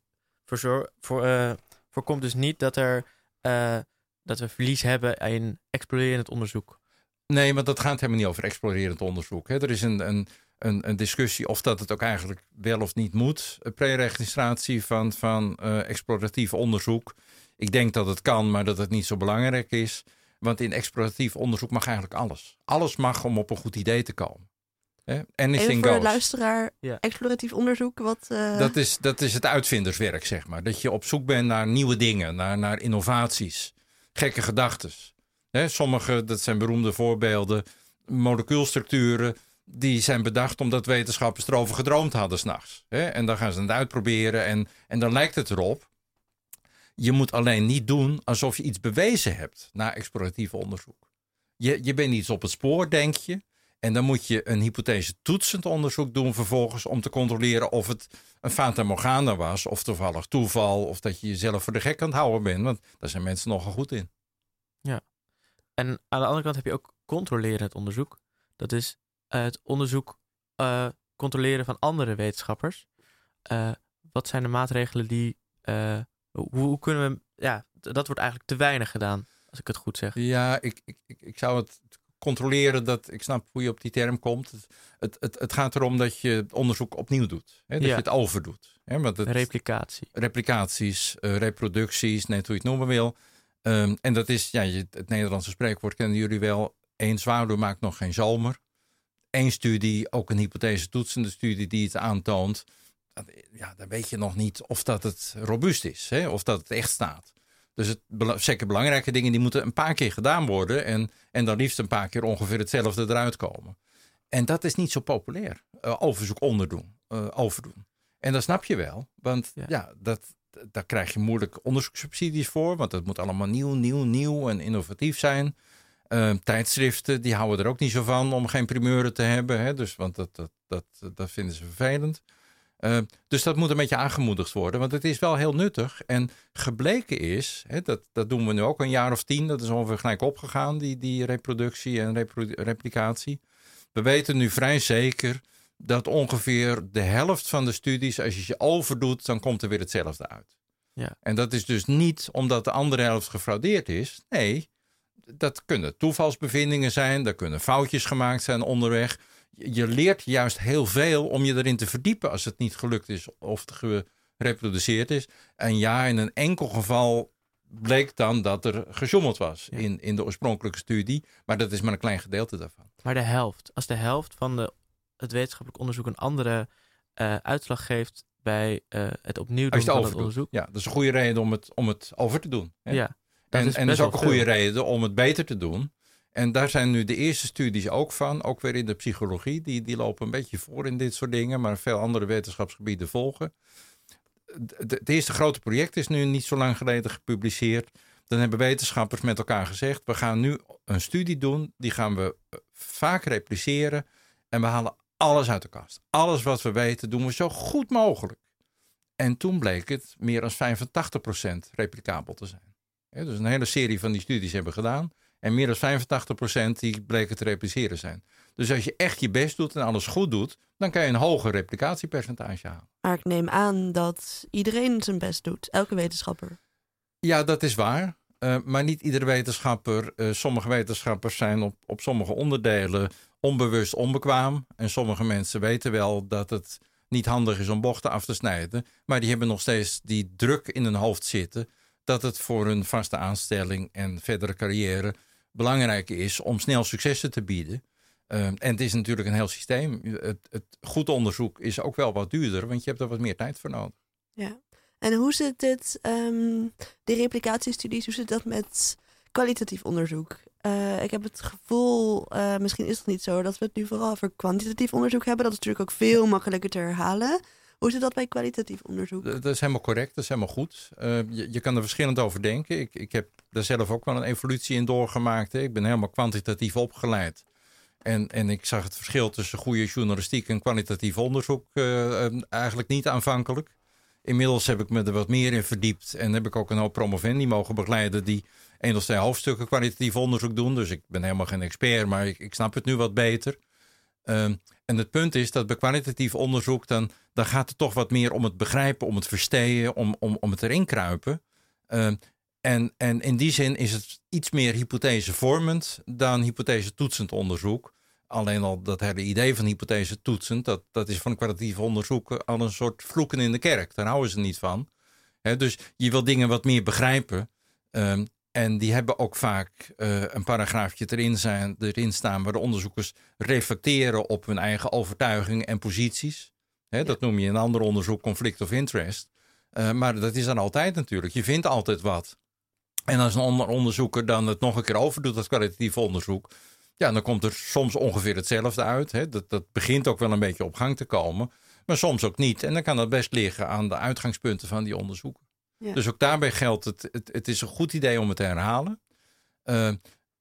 [1.01, 1.53] voor, uh,
[1.90, 3.07] voorkomt dus niet dat, er,
[3.42, 3.79] uh,
[4.23, 6.81] dat we verlies hebben in exploreren het onderzoek.
[7.27, 9.49] Nee, maar dat gaat helemaal niet over explorerend onderzoek.
[9.49, 9.62] Hè.
[9.62, 10.27] Er is een, een,
[10.59, 13.59] een, een, discussie of dat het ook eigenlijk wel of niet moet.
[13.75, 17.15] Pre-registratie van, van uh, exploratief onderzoek.
[17.57, 20.05] Ik denk dat het kan, maar dat het niet zo belangrijk is.
[20.39, 22.59] Want in exploratief onderzoek mag eigenlijk alles.
[22.65, 24.49] Alles mag om op een goed idee te komen.
[25.35, 28.27] En Even voor de luisteraar, exploratief onderzoek, wat...
[28.29, 28.59] Uh...
[28.59, 30.62] Dat, is, dat is het uitvinderswerk, zeg maar.
[30.62, 33.75] Dat je op zoek bent naar nieuwe dingen, naar, naar innovaties,
[34.12, 34.43] gekke
[35.57, 35.85] gedachten.
[35.85, 37.62] Sommige, dat zijn beroemde voorbeelden,
[38.07, 39.37] molecuulstructuren...
[39.64, 42.85] die zijn bedacht omdat wetenschappers erover gedroomd hadden s'nachts.
[42.88, 45.88] En dan gaan ze het uitproberen en, en dan lijkt het erop.
[46.95, 51.09] Je moet alleen niet doen alsof je iets bewezen hebt na exploratief onderzoek.
[51.57, 53.40] Je, je bent iets op het spoor, denk je...
[53.79, 58.09] En dan moet je een hypothese toetsend onderzoek doen vervolgens om te controleren of het
[58.40, 62.12] een fata morgana was, of toevallig toeval, of dat je jezelf voor de gek het
[62.12, 62.62] houden bent.
[62.62, 64.11] Want daar zijn mensen nogal goed in.
[64.81, 65.01] Ja.
[65.77, 68.19] En aan de andere kant heb je ook controlerend onderzoek.
[68.57, 68.99] Dat is
[69.35, 70.19] uh, het onderzoek
[70.61, 72.87] uh, controleren van andere wetenschappers.
[73.53, 73.71] Uh,
[74.12, 75.39] wat zijn de maatregelen die.
[76.31, 77.21] Hoe, hoe, kunnen we.
[77.43, 80.15] Ja, dat wordt eigenlijk te weinig gedaan, als ik het goed zeg.
[80.15, 81.81] Ja, ik, ik, ik zou het
[82.19, 84.51] controleren dat, ik snap hoe je op die term komt.
[84.99, 87.62] Het, het, het gaat erom dat je het onderzoek opnieuw doet.
[87.67, 87.79] Hè?
[87.79, 88.81] Dat je het overdoet.
[88.85, 89.01] Hè?
[89.01, 90.09] Want het, Replicatie.
[90.12, 93.17] Replicaties, reproducties, net hoe je het noemen wil.
[93.67, 96.77] Um, en dat is, ja, het Nederlandse spreekwoord kennen jullie wel.
[96.97, 98.59] Eén zwaardoor maakt nog geen zomer.
[99.31, 102.65] Eén studie, ook een hypothese toetsende studie die het aantoont.
[103.53, 106.07] Ja, dan weet je nog niet of dat het robuust is.
[106.11, 106.29] Hè?
[106.29, 107.33] Of dat het echt staat.
[107.75, 108.01] Dus het,
[108.43, 110.85] zeker belangrijke dingen die moeten een paar keer gedaan worden.
[110.85, 113.79] En, en dan liefst een paar keer ongeveer hetzelfde eruit komen.
[114.29, 115.63] En dat is niet zo populair.
[115.83, 117.87] Uh, overzoek onderdoen, uh, overdoen.
[118.19, 119.09] En dat snap je wel.
[119.15, 120.35] Want ja, dat,
[120.71, 122.77] daar krijg je moeilijk onderzoekssubsidies voor.
[122.77, 125.57] Want dat moet allemaal nieuw, nieuw, nieuw en innovatief zijn.
[126.09, 129.61] Uh, tijdschriften, die houden er ook niet zo van om geen primeuren te hebben.
[129.61, 129.75] Hè?
[129.75, 132.23] Dus, want dat, dat, dat, dat vinden ze vervelend.
[132.81, 136.03] Uh, dus dat moet een beetje aangemoedigd worden, want het is wel heel nuttig.
[136.07, 139.62] En gebleken is, hè, dat, dat doen we nu ook een jaar of tien, dat
[139.62, 143.40] is ongeveer gelijk opgegaan, die, die reproductie en replicatie.
[143.92, 145.40] We weten nu vrij zeker
[145.77, 149.79] dat ongeveer de helft van de studies, als je ze overdoet, dan komt er weer
[149.79, 150.57] hetzelfde uit.
[150.93, 151.17] Ja.
[151.21, 154.25] En dat is dus niet omdat de andere helft gefraudeerd is.
[154.29, 154.71] Nee,
[155.35, 159.19] dat kunnen toevalsbevindingen zijn, er kunnen foutjes gemaakt zijn onderweg
[159.57, 163.29] je leert juist heel veel om je erin te verdiepen als het niet gelukt is
[163.39, 163.65] of
[164.37, 165.29] gereproduceerd is.
[165.57, 170.25] En ja, in een enkel geval bleek dan dat er gesjommeld was in, in de
[170.25, 171.25] oorspronkelijke studie.
[171.45, 172.91] Maar dat is maar een klein gedeelte daarvan.
[173.03, 174.73] Maar de helft, als de helft van de,
[175.17, 176.69] het wetenschappelijk onderzoek een andere
[177.21, 180.49] uh, uitslag geeft bij uh, het opnieuw doen van het onderzoek.
[180.51, 182.73] Ja, dat is een goede reden om het, om het over te doen.
[182.83, 182.93] Hè?
[182.93, 183.17] Ja,
[183.49, 185.93] en, en dat is ook een goede reden om het beter te doen.
[186.33, 189.61] En daar zijn nu de eerste studies ook van, ook weer in de psychologie.
[189.61, 193.55] Die, die lopen een beetje voor in dit soort dingen, maar veel andere wetenschapsgebieden volgen.
[194.77, 197.91] Het eerste grote project is nu niet zo lang geleden gepubliceerd.
[198.27, 202.37] Dan hebben wetenschappers met elkaar gezegd: we gaan nu een studie doen, die gaan we
[202.49, 204.07] eh, vaak repliceren.
[204.49, 206.01] En we halen alles uit de kast.
[206.11, 208.39] Alles wat we weten doen we zo goed mogelijk.
[209.17, 212.75] En toen bleek het meer dan 85% replicabel te zijn.
[213.11, 215.11] dus een hele serie van die studies hebben gedaan.
[215.39, 216.01] En meer dan
[216.77, 218.25] 85% die bleken te repliceren zijn.
[218.55, 221.15] Dus als je echt je best doet en alles goed doet, dan kan je een
[221.15, 222.89] hoger replicatiepercentage halen.
[223.01, 226.59] Maar ik neem aan dat iedereen zijn best doet, elke wetenschapper.
[227.19, 228.17] Ja, dat is waar.
[228.39, 230.13] Uh, maar niet iedere wetenschapper.
[230.17, 233.11] Uh, sommige wetenschappers zijn op, op sommige onderdelen
[233.47, 234.67] onbewust onbekwaam.
[234.77, 236.79] En sommige mensen weten wel dat het
[237.09, 238.87] niet handig is om bochten af te snijden.
[239.05, 241.69] Maar die hebben nog steeds die druk in hun hoofd zitten.
[242.05, 245.15] Dat het voor hun vaste aanstelling en verdere carrière
[245.51, 247.83] belangrijk is om snel successen te bieden.
[248.29, 250.01] Uh, en het is natuurlijk een heel systeem.
[250.03, 253.37] Het, het goed onderzoek is ook wel wat duurder, want je hebt er wat meer
[253.37, 253.95] tijd voor nodig.
[254.33, 254.61] Ja,
[254.99, 256.73] en hoe zit het, um,
[257.05, 258.97] de replicatiestudies, hoe zit dat met
[259.33, 260.41] kwalitatief onderzoek?
[260.67, 263.87] Uh, ik heb het gevoel, uh, misschien is het niet zo, dat we het nu
[263.87, 265.45] vooral over kwantitatief onderzoek hebben.
[265.45, 267.41] Dat is natuurlijk ook veel makkelijker te herhalen.
[267.79, 269.25] Hoe zit dat bij kwalitatief onderzoek?
[269.25, 270.89] Dat is helemaal correct, dat is helemaal goed.
[270.99, 272.79] Uh, je, je, kan er verschillend over denken.
[272.79, 275.53] Ik, ik heb daar zelf ook wel een evolutie in doorgemaakt.
[275.53, 275.61] Hè.
[275.61, 277.45] Ik ben helemaal kwantitatief opgeleid.
[277.99, 281.67] En, en ik zag het verschil tussen goede journalistiek en kwalitatief onderzoek
[282.49, 283.77] eigenlijk niet aanvankelijk.
[284.27, 286.93] Inmiddels heb ik me er wat meer in verdiept en heb ik ook een hoop
[286.93, 288.45] promovendi mogen begeleiden die
[288.79, 290.75] één of twee hoofdstukken kwalitatief onderzoek doen.
[290.75, 293.59] Dus ik ben helemaal geen expert, maar ik, ik snap het nu wat beter.
[294.25, 294.45] Uh,
[294.85, 298.33] en het punt is dat bij kwalitatief onderzoek, dan, dan gaat het toch wat meer
[298.33, 301.43] om het begrijpen, om het verstehen, om, om, om het erin kruipen.
[301.89, 302.12] Uh,
[302.61, 307.95] en, en in die zin is het iets meer hypothesevormend dan hypothese-toetsend onderzoek.
[308.27, 312.61] Alleen al dat hele idee van hypothese toetsend, dat, dat is van kwalitatief onderzoek al
[312.61, 313.95] een soort vloeken in de kerk.
[313.95, 314.89] Daar houden ze niet van.
[315.41, 317.51] dus je wil dingen wat meer begrijpen.
[317.91, 318.25] Ehm,
[318.57, 323.12] en die hebben ook vaak uh, een paragraafje erin, zijn, erin staan waar de onderzoekers
[323.37, 326.53] reflecteren op hun eigen overtuigingen en posities.
[326.89, 329.29] Dat noem je in een ander onderzoek conflict of interest.
[329.73, 331.33] Uh, maar dat is dan altijd natuurlijk.
[331.33, 332.37] Je vindt altijd wat.
[333.05, 336.51] En als een onderzoeker dan het nog een keer overdoet, dat kwalitatief onderzoek,
[336.97, 339.13] ja, dan komt er soms ongeveer hetzelfde uit.
[339.13, 339.29] Hè.
[339.29, 341.51] Dat, dat begint ook wel een beetje op gang te komen,
[341.87, 342.63] maar soms ook niet.
[342.63, 345.45] En dan kan dat best liggen aan de uitgangspunten van die onderzoeken.
[345.79, 349.01] Dus ook daarbij geldt het, het, het is een goed idee om het te herhalen.
[349.65, 349.93] Uh,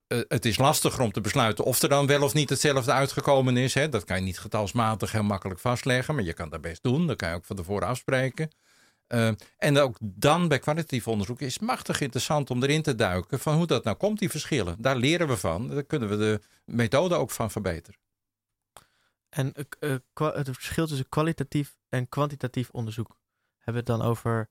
[0.07, 3.73] het is lastiger om te besluiten of er dan wel of niet hetzelfde uitgekomen is.
[3.73, 3.89] Hè.
[3.89, 7.07] Dat kan je niet getalsmatig heel makkelijk vastleggen, maar je kan dat best doen.
[7.07, 8.49] Dat kan je ook van tevoren afspreken.
[9.07, 13.55] Uh, en ook dan bij kwalitatief onderzoek is machtig interessant om erin te duiken van
[13.55, 14.75] hoe dat nou komt, die verschillen.
[14.81, 15.67] Daar leren we van.
[15.67, 17.99] Daar kunnen we de methode ook van verbeteren.
[19.29, 23.17] En uh, het verschil tussen kwalitatief en kwantitatief onderzoek.
[23.57, 24.49] Hebben we het dan over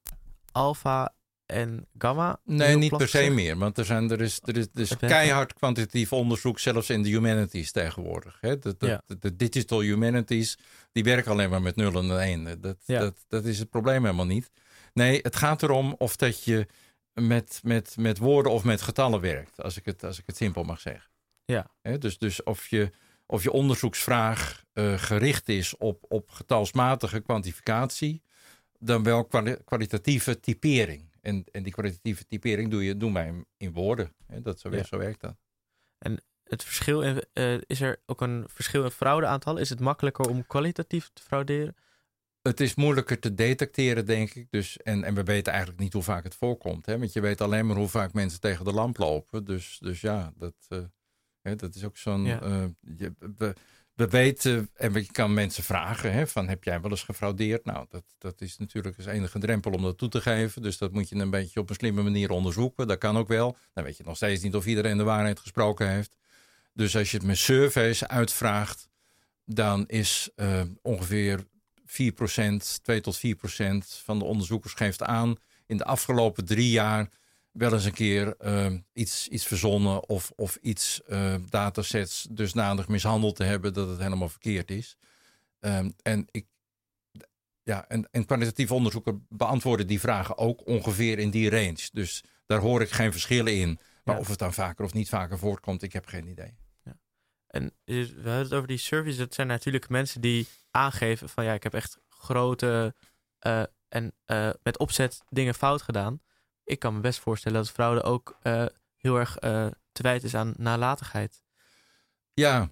[0.53, 1.14] alfa
[1.46, 2.40] en gamma?
[2.44, 3.59] Nee, niet per se meer.
[3.59, 7.09] Want er, zijn, er is, er is, er is keihard kwantitatief onderzoek, zelfs in de
[7.09, 8.38] humanities tegenwoordig.
[8.40, 8.59] Hè?
[8.59, 10.59] De, de, de, digital humanities,
[10.92, 12.61] die werken alleen maar met nullen en enen.
[12.61, 14.50] Dat, dat, dat is het probleem helemaal niet.
[14.92, 16.66] Nee, het gaat erom of dat je
[17.12, 19.62] met, met, met woorden of met getallen werkt.
[19.62, 21.11] Als ik het, als ik het simpel mag zeggen.
[21.44, 21.70] Ja.
[21.98, 22.90] dus, dus of je,
[23.26, 28.22] of je onderzoeksvraag uh, gericht is op, op getalsmatige kwantificatie,
[28.78, 29.28] dan wel
[29.64, 31.12] kwalitatieve typering.
[31.25, 34.13] En, en die kwalitatieve typering doe je, doen wij in woorden.
[34.27, 34.41] Hè?
[34.41, 35.37] Dat zo, zo werkt dat.
[35.99, 39.57] En het verschil in, uh, is er ook een verschil in fraudeaantal?
[39.57, 41.77] Is het makkelijker om kwalitatief te frauderen?
[42.43, 44.51] Het is moeilijker te detecteren, denk ik.
[44.51, 46.87] Dus, en, en we weten eigenlijk niet hoe vaak het voorkomt.
[46.87, 46.99] Hè?
[46.99, 49.45] Want je weet alleen maar hoe vaak mensen tegen de lamp lopen.
[49.45, 50.79] Dus, dus ja, dat, uh,
[51.41, 52.25] hè, dat is ook zo'n.
[52.25, 52.43] Ja.
[52.43, 53.51] Uh,
[53.94, 57.64] we weten, en je kan mensen vragen, hè, van heb jij wel eens gefraudeerd?
[57.64, 60.62] Nou, dat, dat is natuurlijk een enige drempel om dat toe te geven.
[60.62, 62.87] Dus dat moet je een beetje op een slimme manier onderzoeken.
[62.87, 63.57] Dat kan ook wel.
[63.72, 66.16] Dan weet je nog steeds niet of iedereen de waarheid gesproken heeft.
[66.72, 68.88] Dus als je het met surveys uitvraagt,
[69.44, 71.44] dan is uh, ongeveer
[71.87, 71.92] 4%,
[72.83, 73.20] 2 tot 4%
[74.04, 77.09] van de onderzoekers geeft aan in de afgelopen drie jaar
[77.55, 83.37] wel eens een keer uh, iets, iets verzonnen of, of iets uh, datasets dusdanig mishandeld
[83.37, 84.97] te hebben dat het helemaal verkeerd is.
[85.61, 86.47] Um, en ik.
[87.62, 91.88] Ja, en, en kwalitatieve onderzoeken beantwoorden die vragen ook ongeveer in die range.
[91.93, 93.79] Dus daar hoor ik geen verschillen in.
[94.05, 96.55] Maar of het dan vaker of niet vaker voortkomt, ik heb geen idee.
[96.85, 96.99] Ja.
[97.47, 99.19] En we hebben het over die services.
[99.19, 102.95] Dat zijn natuurlijk mensen die aangeven van ja, ik heb echt grote
[103.47, 104.14] uh, en
[104.62, 106.21] met opzet dingen fout gedaan
[106.64, 108.64] ik kan me best voorstellen dat fraude ook uh,
[108.96, 111.42] heel erg uh, te wijten is aan nalatigheid.
[112.35, 112.70] Ja,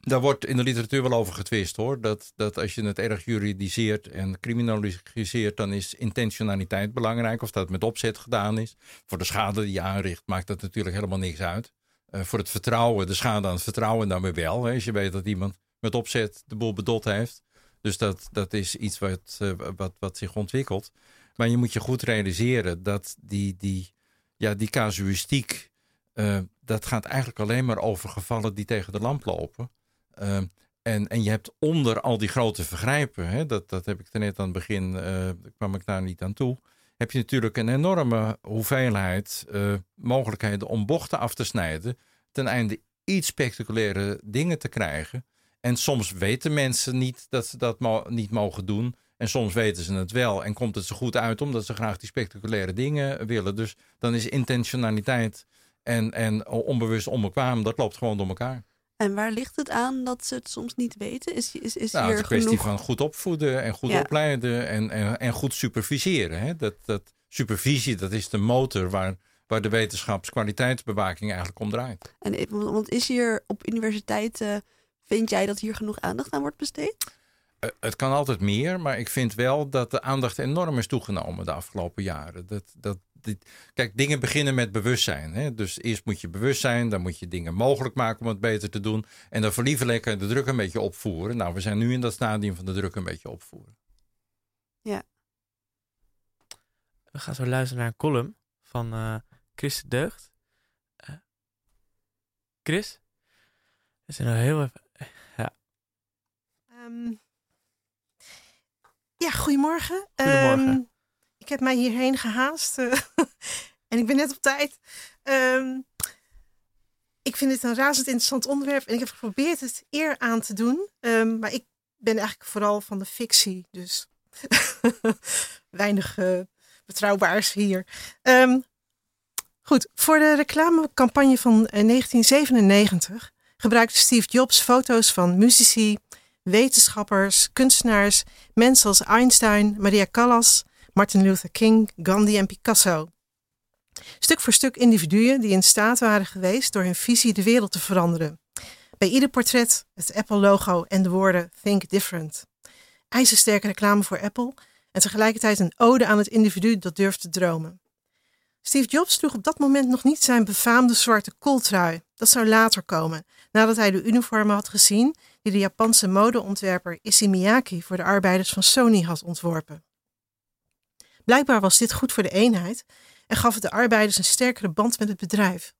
[0.00, 2.00] daar wordt in de literatuur wel over getwist hoor.
[2.00, 7.42] Dat, dat als je het erg juridiseert en criminaliseert, dan is intentionaliteit belangrijk.
[7.42, 8.76] Of dat met opzet gedaan is.
[9.06, 11.72] Voor de schade die je aanricht maakt dat natuurlijk helemaal niks uit.
[12.10, 14.64] Uh, voor het vertrouwen, de schade aan het vertrouwen dan wel.
[14.64, 17.42] Hè, je weet dat iemand met opzet de boel bedot heeft.
[17.80, 19.40] Dus dat, dat is iets wat,
[19.76, 20.90] wat, wat zich ontwikkelt.
[21.36, 23.94] Maar je moet je goed realiseren dat die, die,
[24.36, 25.70] ja, die casuïstiek,
[26.14, 29.70] uh, dat gaat eigenlijk alleen maar over gevallen die tegen de lamp lopen.
[30.22, 30.36] Uh,
[30.82, 34.20] en, en je hebt onder al die grote vergrijpen, hè, dat, dat heb ik er
[34.20, 36.58] net aan het begin, uh, kwam ik daar niet aan toe,
[36.96, 39.46] heb je natuurlijk een enorme hoeveelheid
[39.94, 41.98] mogelijkheden om bochten af te snijden,
[42.32, 45.24] ten einde iets spectaculaire dingen te krijgen.
[45.60, 48.94] En soms weten mensen niet dat ze dat niet mogen doen.
[49.16, 51.96] En soms weten ze het wel en komt het zo goed uit omdat ze graag
[51.96, 53.56] die spectaculaire dingen willen.
[53.56, 55.46] Dus dan is intentionaliteit
[55.82, 58.64] en, en onbewust onbekwaam, dat loopt gewoon door elkaar.
[58.96, 61.34] En waar ligt het aan dat ze het soms niet weten?
[61.34, 64.68] Is, is, is nou, hier het is een kwestie van goed opvoeden en goed opleiden
[64.68, 66.40] en, en, en goed superviseren.
[66.40, 66.56] Hè?
[66.56, 72.14] Dat, dat, supervisie, dat is de motor waar, waar de wetenschapskwaliteitsbewaking eigenlijk om draait.
[72.20, 74.62] En want is hier op universiteiten,
[75.04, 76.96] vind jij dat hier genoeg aandacht aan wordt besteed?
[77.58, 81.44] Eh, het kan altijd meer, maar ik vind wel dat de aandacht enorm is toegenomen
[81.44, 82.46] de afgelopen jaren.
[82.46, 85.32] Dat, dat, dit, kijk, dingen beginnen met bewustzijn.
[85.32, 85.54] Hè?
[85.54, 88.70] Dus eerst moet je bewust zijn, dan moet je dingen mogelijk maken om het beter
[88.70, 89.04] te doen.
[89.30, 91.36] En dan verlieven lekker de druk een beetje opvoeren.
[91.36, 93.76] Nou, we zijn nu in dat stadium van de druk een beetje opvoeren.
[94.82, 95.02] Ja.
[97.10, 99.16] We gaan zo luisteren naar een column van uh,
[99.54, 100.32] Chris de Deugd.
[101.10, 101.16] Uh,
[102.62, 103.00] Chris?
[104.04, 104.82] We zijn nou heel even...
[105.36, 105.54] Ja.
[106.84, 107.20] Um,
[109.16, 110.08] Ja, goedemorgen.
[110.16, 110.68] goedemorgen.
[110.68, 110.90] Um,
[111.38, 112.78] ik heb mij hierheen gehaast.
[112.78, 112.92] Uh,
[113.88, 114.78] En ik ben net op tijd.
[115.22, 115.80] Ehm,
[117.22, 118.86] ik vind dit een razend interessant onderwerp.
[118.86, 120.88] En ik heb geprobeerd het eer aan te doen.
[121.00, 121.64] Ehm, maar ik
[121.96, 123.66] ben eigenlijk vooral van de fictie.
[123.70, 124.08] Dus
[125.70, 126.40] weinig uh,
[126.86, 127.86] betrouwbaars hier.
[128.22, 128.58] Ehm,
[129.62, 135.96] goed, voor de reclamecampagne van 1997 eh, gebruikte Steve Jobs foto's van muzici,
[136.46, 138.22] wetenschappers, kunstenaars,
[138.54, 143.08] mensen als Einstein, Maria Callas, Martin Luther King, Gandhi en Picasso.
[144.18, 147.78] Stuk voor stuk individuen die in staat waren geweest door hun visie de wereld te
[147.78, 148.40] veranderen.
[148.98, 152.46] Bij ieder portret het Apple-logo en de woorden Think Different.
[153.08, 154.54] IJzersterke reclame voor Apple
[154.92, 157.80] en tegelijkertijd een ode aan het individu dat durft te dromen.
[158.62, 162.00] Steve Jobs droeg op dat moment nog niet zijn befaamde zwarte kooltrui.
[162.14, 165.14] Dat zou later komen, nadat hij de uniformen had gezien
[165.46, 169.84] die de Japanse modeontwerper Issey Miyake voor de arbeiders van Sony had ontworpen.
[171.24, 172.84] Blijkbaar was dit goed voor de eenheid
[173.26, 175.74] en gaf het de arbeiders een sterkere band met het bedrijf.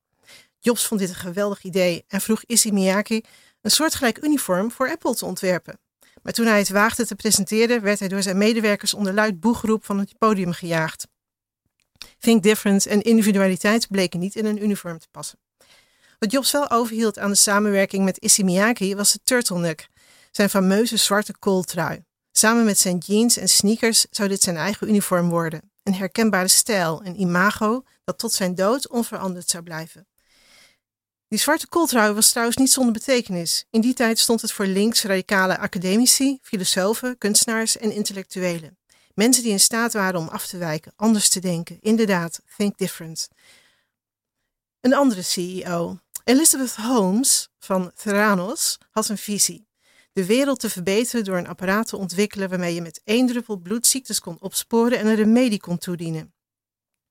[0.58, 3.24] Jobs vond dit een geweldig idee en vroeg Issey Miyake
[3.60, 5.78] een soortgelijk uniform voor Apple te ontwerpen.
[6.22, 9.84] Maar toen hij het waagde te presenteren, werd hij door zijn medewerkers onder luid boegeroep
[9.84, 11.06] van het podium gejaagd.
[12.18, 15.38] Think difference en individualiteit bleken niet in een uniform te passen.
[16.18, 19.88] Wat Jobs wel overhield aan de samenwerking met Issey Miyake was de turtleneck,
[20.30, 22.04] zijn fameuze zwarte kooltrui.
[22.32, 25.70] Samen met zijn jeans en sneakers zou dit zijn eigen uniform worden.
[25.82, 30.06] Een herkenbare stijl, een imago dat tot zijn dood onveranderd zou blijven.
[31.28, 33.66] Die zwarte kooltrui was trouwens niet zonder betekenis.
[33.70, 38.78] In die tijd stond het voor links-radicale academici, filosofen, kunstenaars en intellectuelen.
[39.14, 41.76] Mensen die in staat waren om af te wijken, anders te denken.
[41.80, 43.28] Inderdaad, think different.
[44.80, 49.68] Een andere CEO, Elizabeth Holmes van Theranos, had een visie.
[50.12, 53.86] De wereld te verbeteren door een apparaat te ontwikkelen waarmee je met één druppel bloed
[53.86, 56.34] ziektes kon opsporen en een remedie kon toedienen.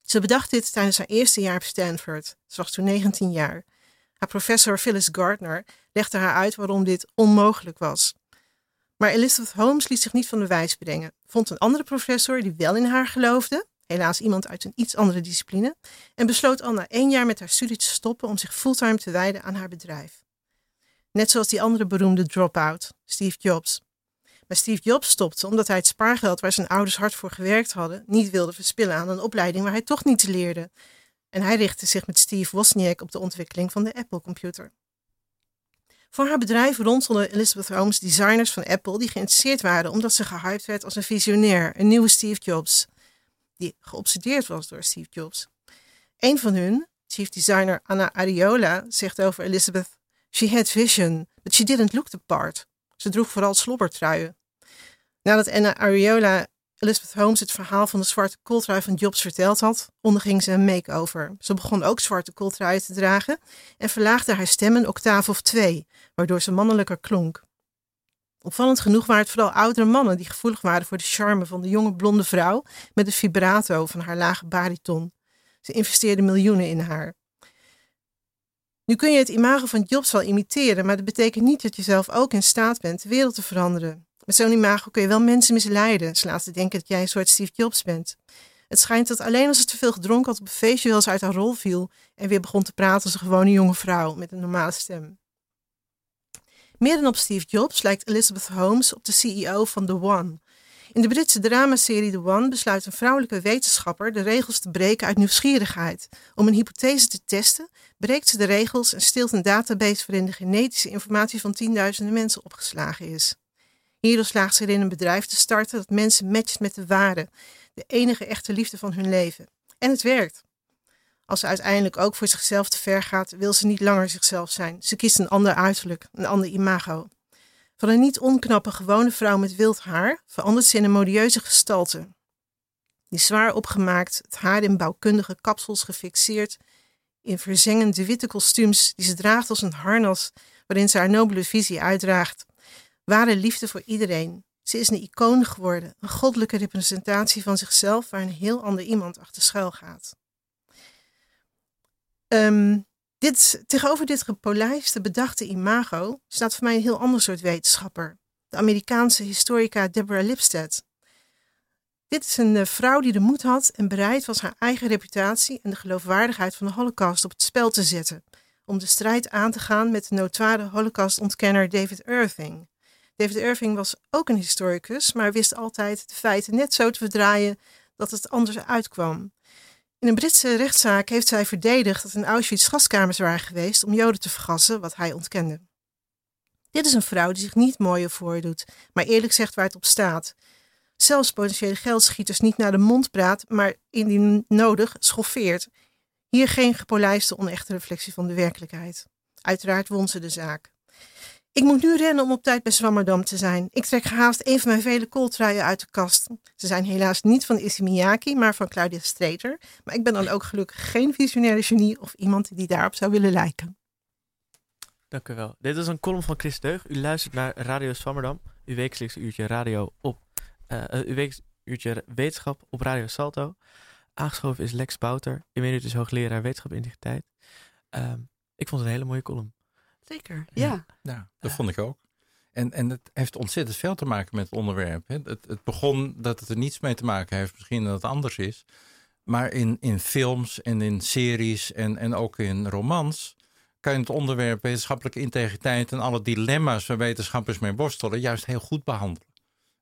[0.02, 2.36] Ze bedacht dit tijdens haar eerste jaar op Stanford.
[2.48, 3.66] Ze was toen 19 jaar.
[4.14, 8.14] Haar professor Phyllis Gardner legde haar uit waarom dit onmogelijk was.
[8.98, 11.14] Maar Elizabeth Holmes liet zich niet van de wijs brengen.
[11.26, 15.22] Vond een andere professor die wel in haar geloofde, helaas iemand uit een iets andere
[15.22, 15.76] discipline,
[16.16, 19.12] en besloot al na één jaar met haar studie te stoppen om zich fulltime te
[19.12, 20.24] wijden aan haar bedrijf.
[21.12, 23.82] Net zoals die andere beroemde drop-out, Steve Jobs.
[24.48, 28.04] Maar Steve Jobs stopte omdat hij het spaargeld waar zijn ouders hard voor gewerkt hadden
[28.08, 30.70] niet wilde verspillen aan een opleiding waar hij toch niets leerde.
[31.30, 34.72] En hij richtte zich met Steve Wozniak op de ontwikkeling van de Apple-computer.
[36.10, 40.66] Voor haar bedrijf rondelde Elizabeth Holmes designers van Apple die geïnteresseerd waren omdat ze gehyped
[40.66, 42.86] werd als een visionair, een nieuwe Steve Jobs,
[43.58, 45.48] die geobsedeerd was door Steve Jobs.
[46.18, 49.90] Een van hun, chief designer Anna Ariola, zegt over Elizabeth:
[50.30, 52.68] She had vision, but she didn't look the part.
[52.96, 54.38] Ze droeg vooral slobbertruien.
[55.22, 56.48] Nadat Anna Ariola
[56.80, 60.66] Elizabeth Holmes het verhaal van de zwarte kooltrui van Jobs verteld had, onderging ze een
[60.66, 61.36] make-over.
[61.40, 63.40] Ze begon ook zwarte kooltruien te dragen
[63.78, 67.44] en verlaagde haar stem een octaaf of twee, waardoor ze mannelijker klonk.
[68.46, 71.70] Opvallend genoeg waren het vooral oudere mannen die gevoelig waren voor de charme van de
[71.70, 75.14] jonge blonde vrouw met de vibrato van haar lage bariton.
[75.62, 77.14] Ze investeerden miljoenen in haar.
[78.86, 81.82] Nu kun je het imago van Jobs wel imiteren, maar dat betekent niet dat je
[81.82, 84.08] zelf ook in staat bent de wereld te veranderen.
[84.26, 87.30] Met zo'n imago kun je wel mensen misleiden, ze laten denken dat jij een soort
[87.30, 88.16] Steve Jobs bent.
[88.68, 91.22] Het schijnt dat alleen als ze te veel gedronken had op een feestje wel uit
[91.22, 94.40] haar rol viel en weer begon te praten als een gewone jonge vrouw met een
[94.40, 95.18] normale stem.
[96.78, 100.40] Meer dan op Steve Jobs lijkt Elizabeth Holmes op de CEO van The One.
[100.92, 105.18] In de Britse dramaserie The One besluit een vrouwelijke wetenschapper de regels te breken uit
[105.18, 106.10] nieuwsgierigheid.
[106.36, 110.32] Om een hypothese te testen, breekt ze de regels en steelt een database waarin de
[110.32, 113.36] genetische informatie van tienduizenden mensen opgeslagen is.
[114.00, 117.30] Hierdoor slaagt ze erin een bedrijf te starten dat mensen matcht met de waarde,
[117.74, 119.48] de enige echte liefde van hun leven.
[119.78, 120.45] En het werkt.
[121.26, 124.78] Als ze uiteindelijk ook voor zichzelf te ver gaat, wil ze niet langer zichzelf zijn.
[124.82, 127.08] Ze kiest een ander uiterlijk, een ander imago.
[127.78, 132.14] Van een niet onknappe gewone vrouw met wild haar verandert ze in een modieuze gestalte.
[133.10, 136.58] Die zwaar opgemaakt, het haar in bouwkundige kapsels gefixeerd,
[137.22, 140.32] in verzengende witte kostuums die ze draagt als een harnas
[140.68, 142.46] waarin ze haar nobele visie uitdraagt.
[143.04, 144.44] Ware liefde voor iedereen.
[144.64, 149.20] Ze is een icoon geworden, een goddelijke representatie van zichzelf waar een heel ander iemand
[149.20, 150.16] achter schuil gaat.
[152.36, 152.86] Um,
[153.18, 158.18] dit, tegenover dit gepolijste, bedachte imago staat voor mij een heel ander soort wetenschapper.
[158.50, 160.84] De Amerikaanse historica Deborah Lipstadt.
[162.08, 165.60] Dit is een eh, vrouw die de moed had en bereid was haar eigen reputatie
[165.64, 168.24] en de geloofwaardigheid van de Holocaust op het spel te zetten,
[168.66, 172.70] om de strijd aan te gaan met de notoire Holocaust-ontkenner David Irving.
[173.16, 177.60] David Irving was ook een historicus, maar wist altijd de feiten net zo te verdraaien
[177.96, 179.32] dat het anders uitkwam.
[180.06, 184.20] In een Britse rechtszaak heeft zij verdedigd dat in Auschwitz gaskamers waren geweest om Joden
[184.20, 185.62] te vergassen, wat hij ontkende.
[186.72, 189.86] Dit is een vrouw die zich niet mooier voordoet, maar eerlijk zegt waar het op
[189.86, 190.36] staat.
[190.96, 195.68] Zelfs potentiële geldschieters niet naar de mond praat, maar indien nodig schoffeert.
[196.30, 199.06] Hier geen gepolijste onechte reflectie van de werkelijkheid.
[199.42, 200.72] Uiteraard won ze de zaak.
[201.56, 203.68] Ik moet nu rennen om op tijd bij Zwammerdam te zijn.
[203.72, 206.28] Ik trek gehaast een van mijn vele kooltruien uit de kast.
[206.56, 209.60] Ze zijn helaas niet van Issey Miyake, maar van Claudia Streeter.
[209.84, 213.32] Maar ik ben dan ook gelukkig geen visionaire genie of iemand die daarop zou willen
[213.32, 213.78] lijken.
[215.08, 215.56] Dank u wel.
[215.60, 216.88] Dit is een column van Chris Deug.
[216.88, 220.20] U luistert naar Radio Zwammerdam, uw wekelijkse uurtje radio op,
[220.68, 223.56] uh, uw wekelijkse uurtje wetenschap op Radio Salto.
[224.14, 227.24] Aangeschoven is Lex Bouter, emeritus hoogleraar wetenschap en integriteit.
[227.98, 228.14] Uh,
[228.56, 229.55] ik vond het een hele mooie column.
[230.06, 230.86] Zeker, ja.
[231.02, 231.98] Ja, dat vond ik ook.
[232.52, 235.08] En, en het heeft ontzettend veel te maken met het onderwerp.
[235.08, 235.18] Hè.
[235.24, 238.38] Het, het begon dat het er niets mee te maken heeft, misschien dat het anders
[238.38, 238.66] is.
[239.24, 243.36] Maar in, in films en in series en, en ook in romans
[243.80, 248.60] kan je het onderwerp wetenschappelijke integriteit en alle dilemma's waar wetenschappers mee worstelen, juist heel
[248.60, 249.28] goed behandelen.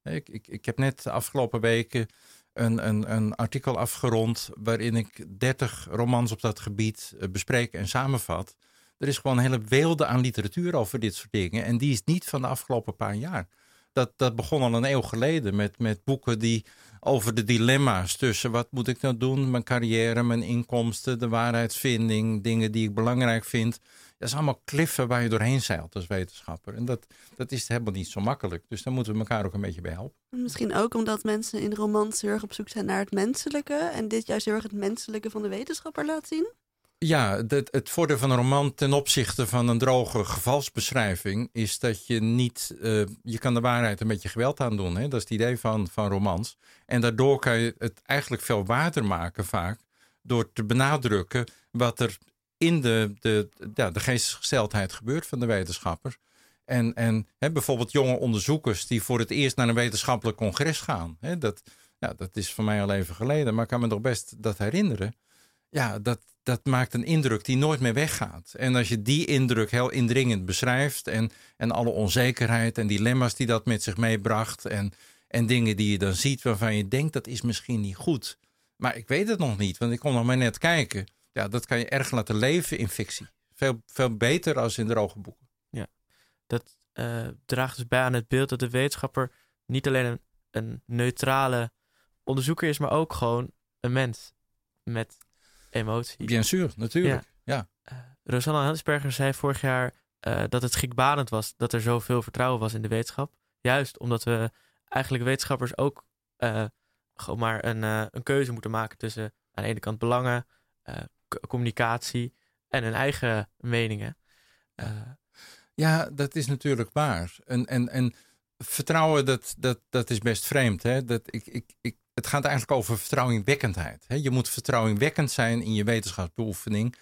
[0.04, 2.08] Ik, ik, ik heb net de afgelopen weken
[2.54, 7.88] een, een, een artikel afgerond waarin ik 30 romans op dat gebied eh, bespreek en
[7.88, 8.56] samenvat.
[9.04, 11.66] Er is gewoon een hele weelde aan literatuur over dit soort dingen.
[11.66, 13.48] En die is niet van de afgelopen paar jaar.
[13.94, 16.66] Dat, dat begon al een eeuw geleden met, met boeken die
[17.00, 22.44] over de dilemma's tussen wat moet ik nou doen, mijn carrière, mijn inkomsten, de waarheidsvinding,
[22.44, 23.80] dingen die ik belangrijk vind.
[24.18, 26.74] Dat is allemaal kliffen waar je doorheen zeilt als wetenschapper.
[26.74, 28.64] En dat, dat is helemaal niet zo makkelijk.
[28.68, 30.18] Dus daar moeten we elkaar ook een beetje bij helpen.
[30.30, 33.74] Misschien ook omdat mensen in romans heel erg op zoek zijn naar het menselijke.
[33.74, 36.52] En dit juist heel erg het menselijke van de wetenschapper laat zien.
[37.06, 42.08] Ja, het, het voordeel van een roman ten opzichte van een droge gevalsbeschrijving is dat
[42.08, 44.96] je niet, uh, je kan de waarheid een beetje geweld aan doen.
[44.96, 45.08] Hè?
[45.08, 46.58] Dat is het idee van, van romans.
[46.86, 49.80] En daardoor kan je het eigenlijk veel waarder maken vaak
[50.22, 52.18] door te benadrukken wat er
[52.58, 56.18] in de, de, ja, de geestesgesteldheid gebeurt van de wetenschapper.
[56.66, 61.18] En, en hè, bijvoorbeeld jonge onderzoekers die voor het eerst naar een wetenschappelijk congres gaan.
[61.20, 61.62] Hè, dat,
[61.98, 64.58] ja, dat is voor mij al even geleden, maar ik kan me nog best dat
[64.58, 65.16] herinneren.
[65.70, 68.54] Ja, dat, dat maakt een indruk die nooit meer weggaat.
[68.54, 73.48] En als je die indruk heel indringend beschrijft en, en alle onzekerheid en dilemma's die
[73.48, 74.94] dat met zich meebracht en,
[75.28, 78.38] en dingen die je dan ziet waarvan je denkt dat is misschien niet goed.
[78.76, 81.12] Maar ik weet het nog niet, want ik kon nog maar net kijken.
[81.32, 83.28] Ja, dat kan je erg laten leven in fictie.
[83.54, 85.48] Veel, veel beter als in droge boeken.
[85.70, 85.88] Ja,
[86.48, 89.32] dat uh, draagt dus bij aan het beeld dat de wetenschapper
[89.66, 90.20] niet alleen een,
[90.52, 91.72] een neutrale
[92.24, 94.34] onderzoeker is, maar ook gewoon een mens
[94.84, 95.18] met
[95.74, 96.26] emotie.
[96.26, 97.24] Bien sûr, natuurlijk.
[97.44, 97.68] Ja.
[97.92, 99.94] Uh, Rosanna Hansberger zei vorig jaar
[100.28, 103.34] uh, dat het schrikbarend was dat er zoveel vertrouwen was in de wetenschap.
[103.62, 104.52] Juist omdat we
[104.88, 106.06] eigenlijk wetenschappers ook
[106.38, 106.66] uh,
[107.16, 110.46] gewoon maar een, een keuze moeten maken tussen aan de ene kant belangen,
[111.48, 112.34] communicatie
[112.68, 114.18] en hun eigen meningen.
[115.74, 117.36] ja, dat is natuurlijk waar.
[117.46, 118.14] En, en, en
[118.58, 120.84] vertrouwen, dat, dat, dat is best vreemd.
[120.84, 121.06] Hè?
[121.06, 124.06] Dat, ik, ik, ik het gaat eigenlijk over vertrouwingwekkendheid.
[124.08, 126.96] Je moet vertrouwingwekkend zijn in je wetenschapsbeoefening.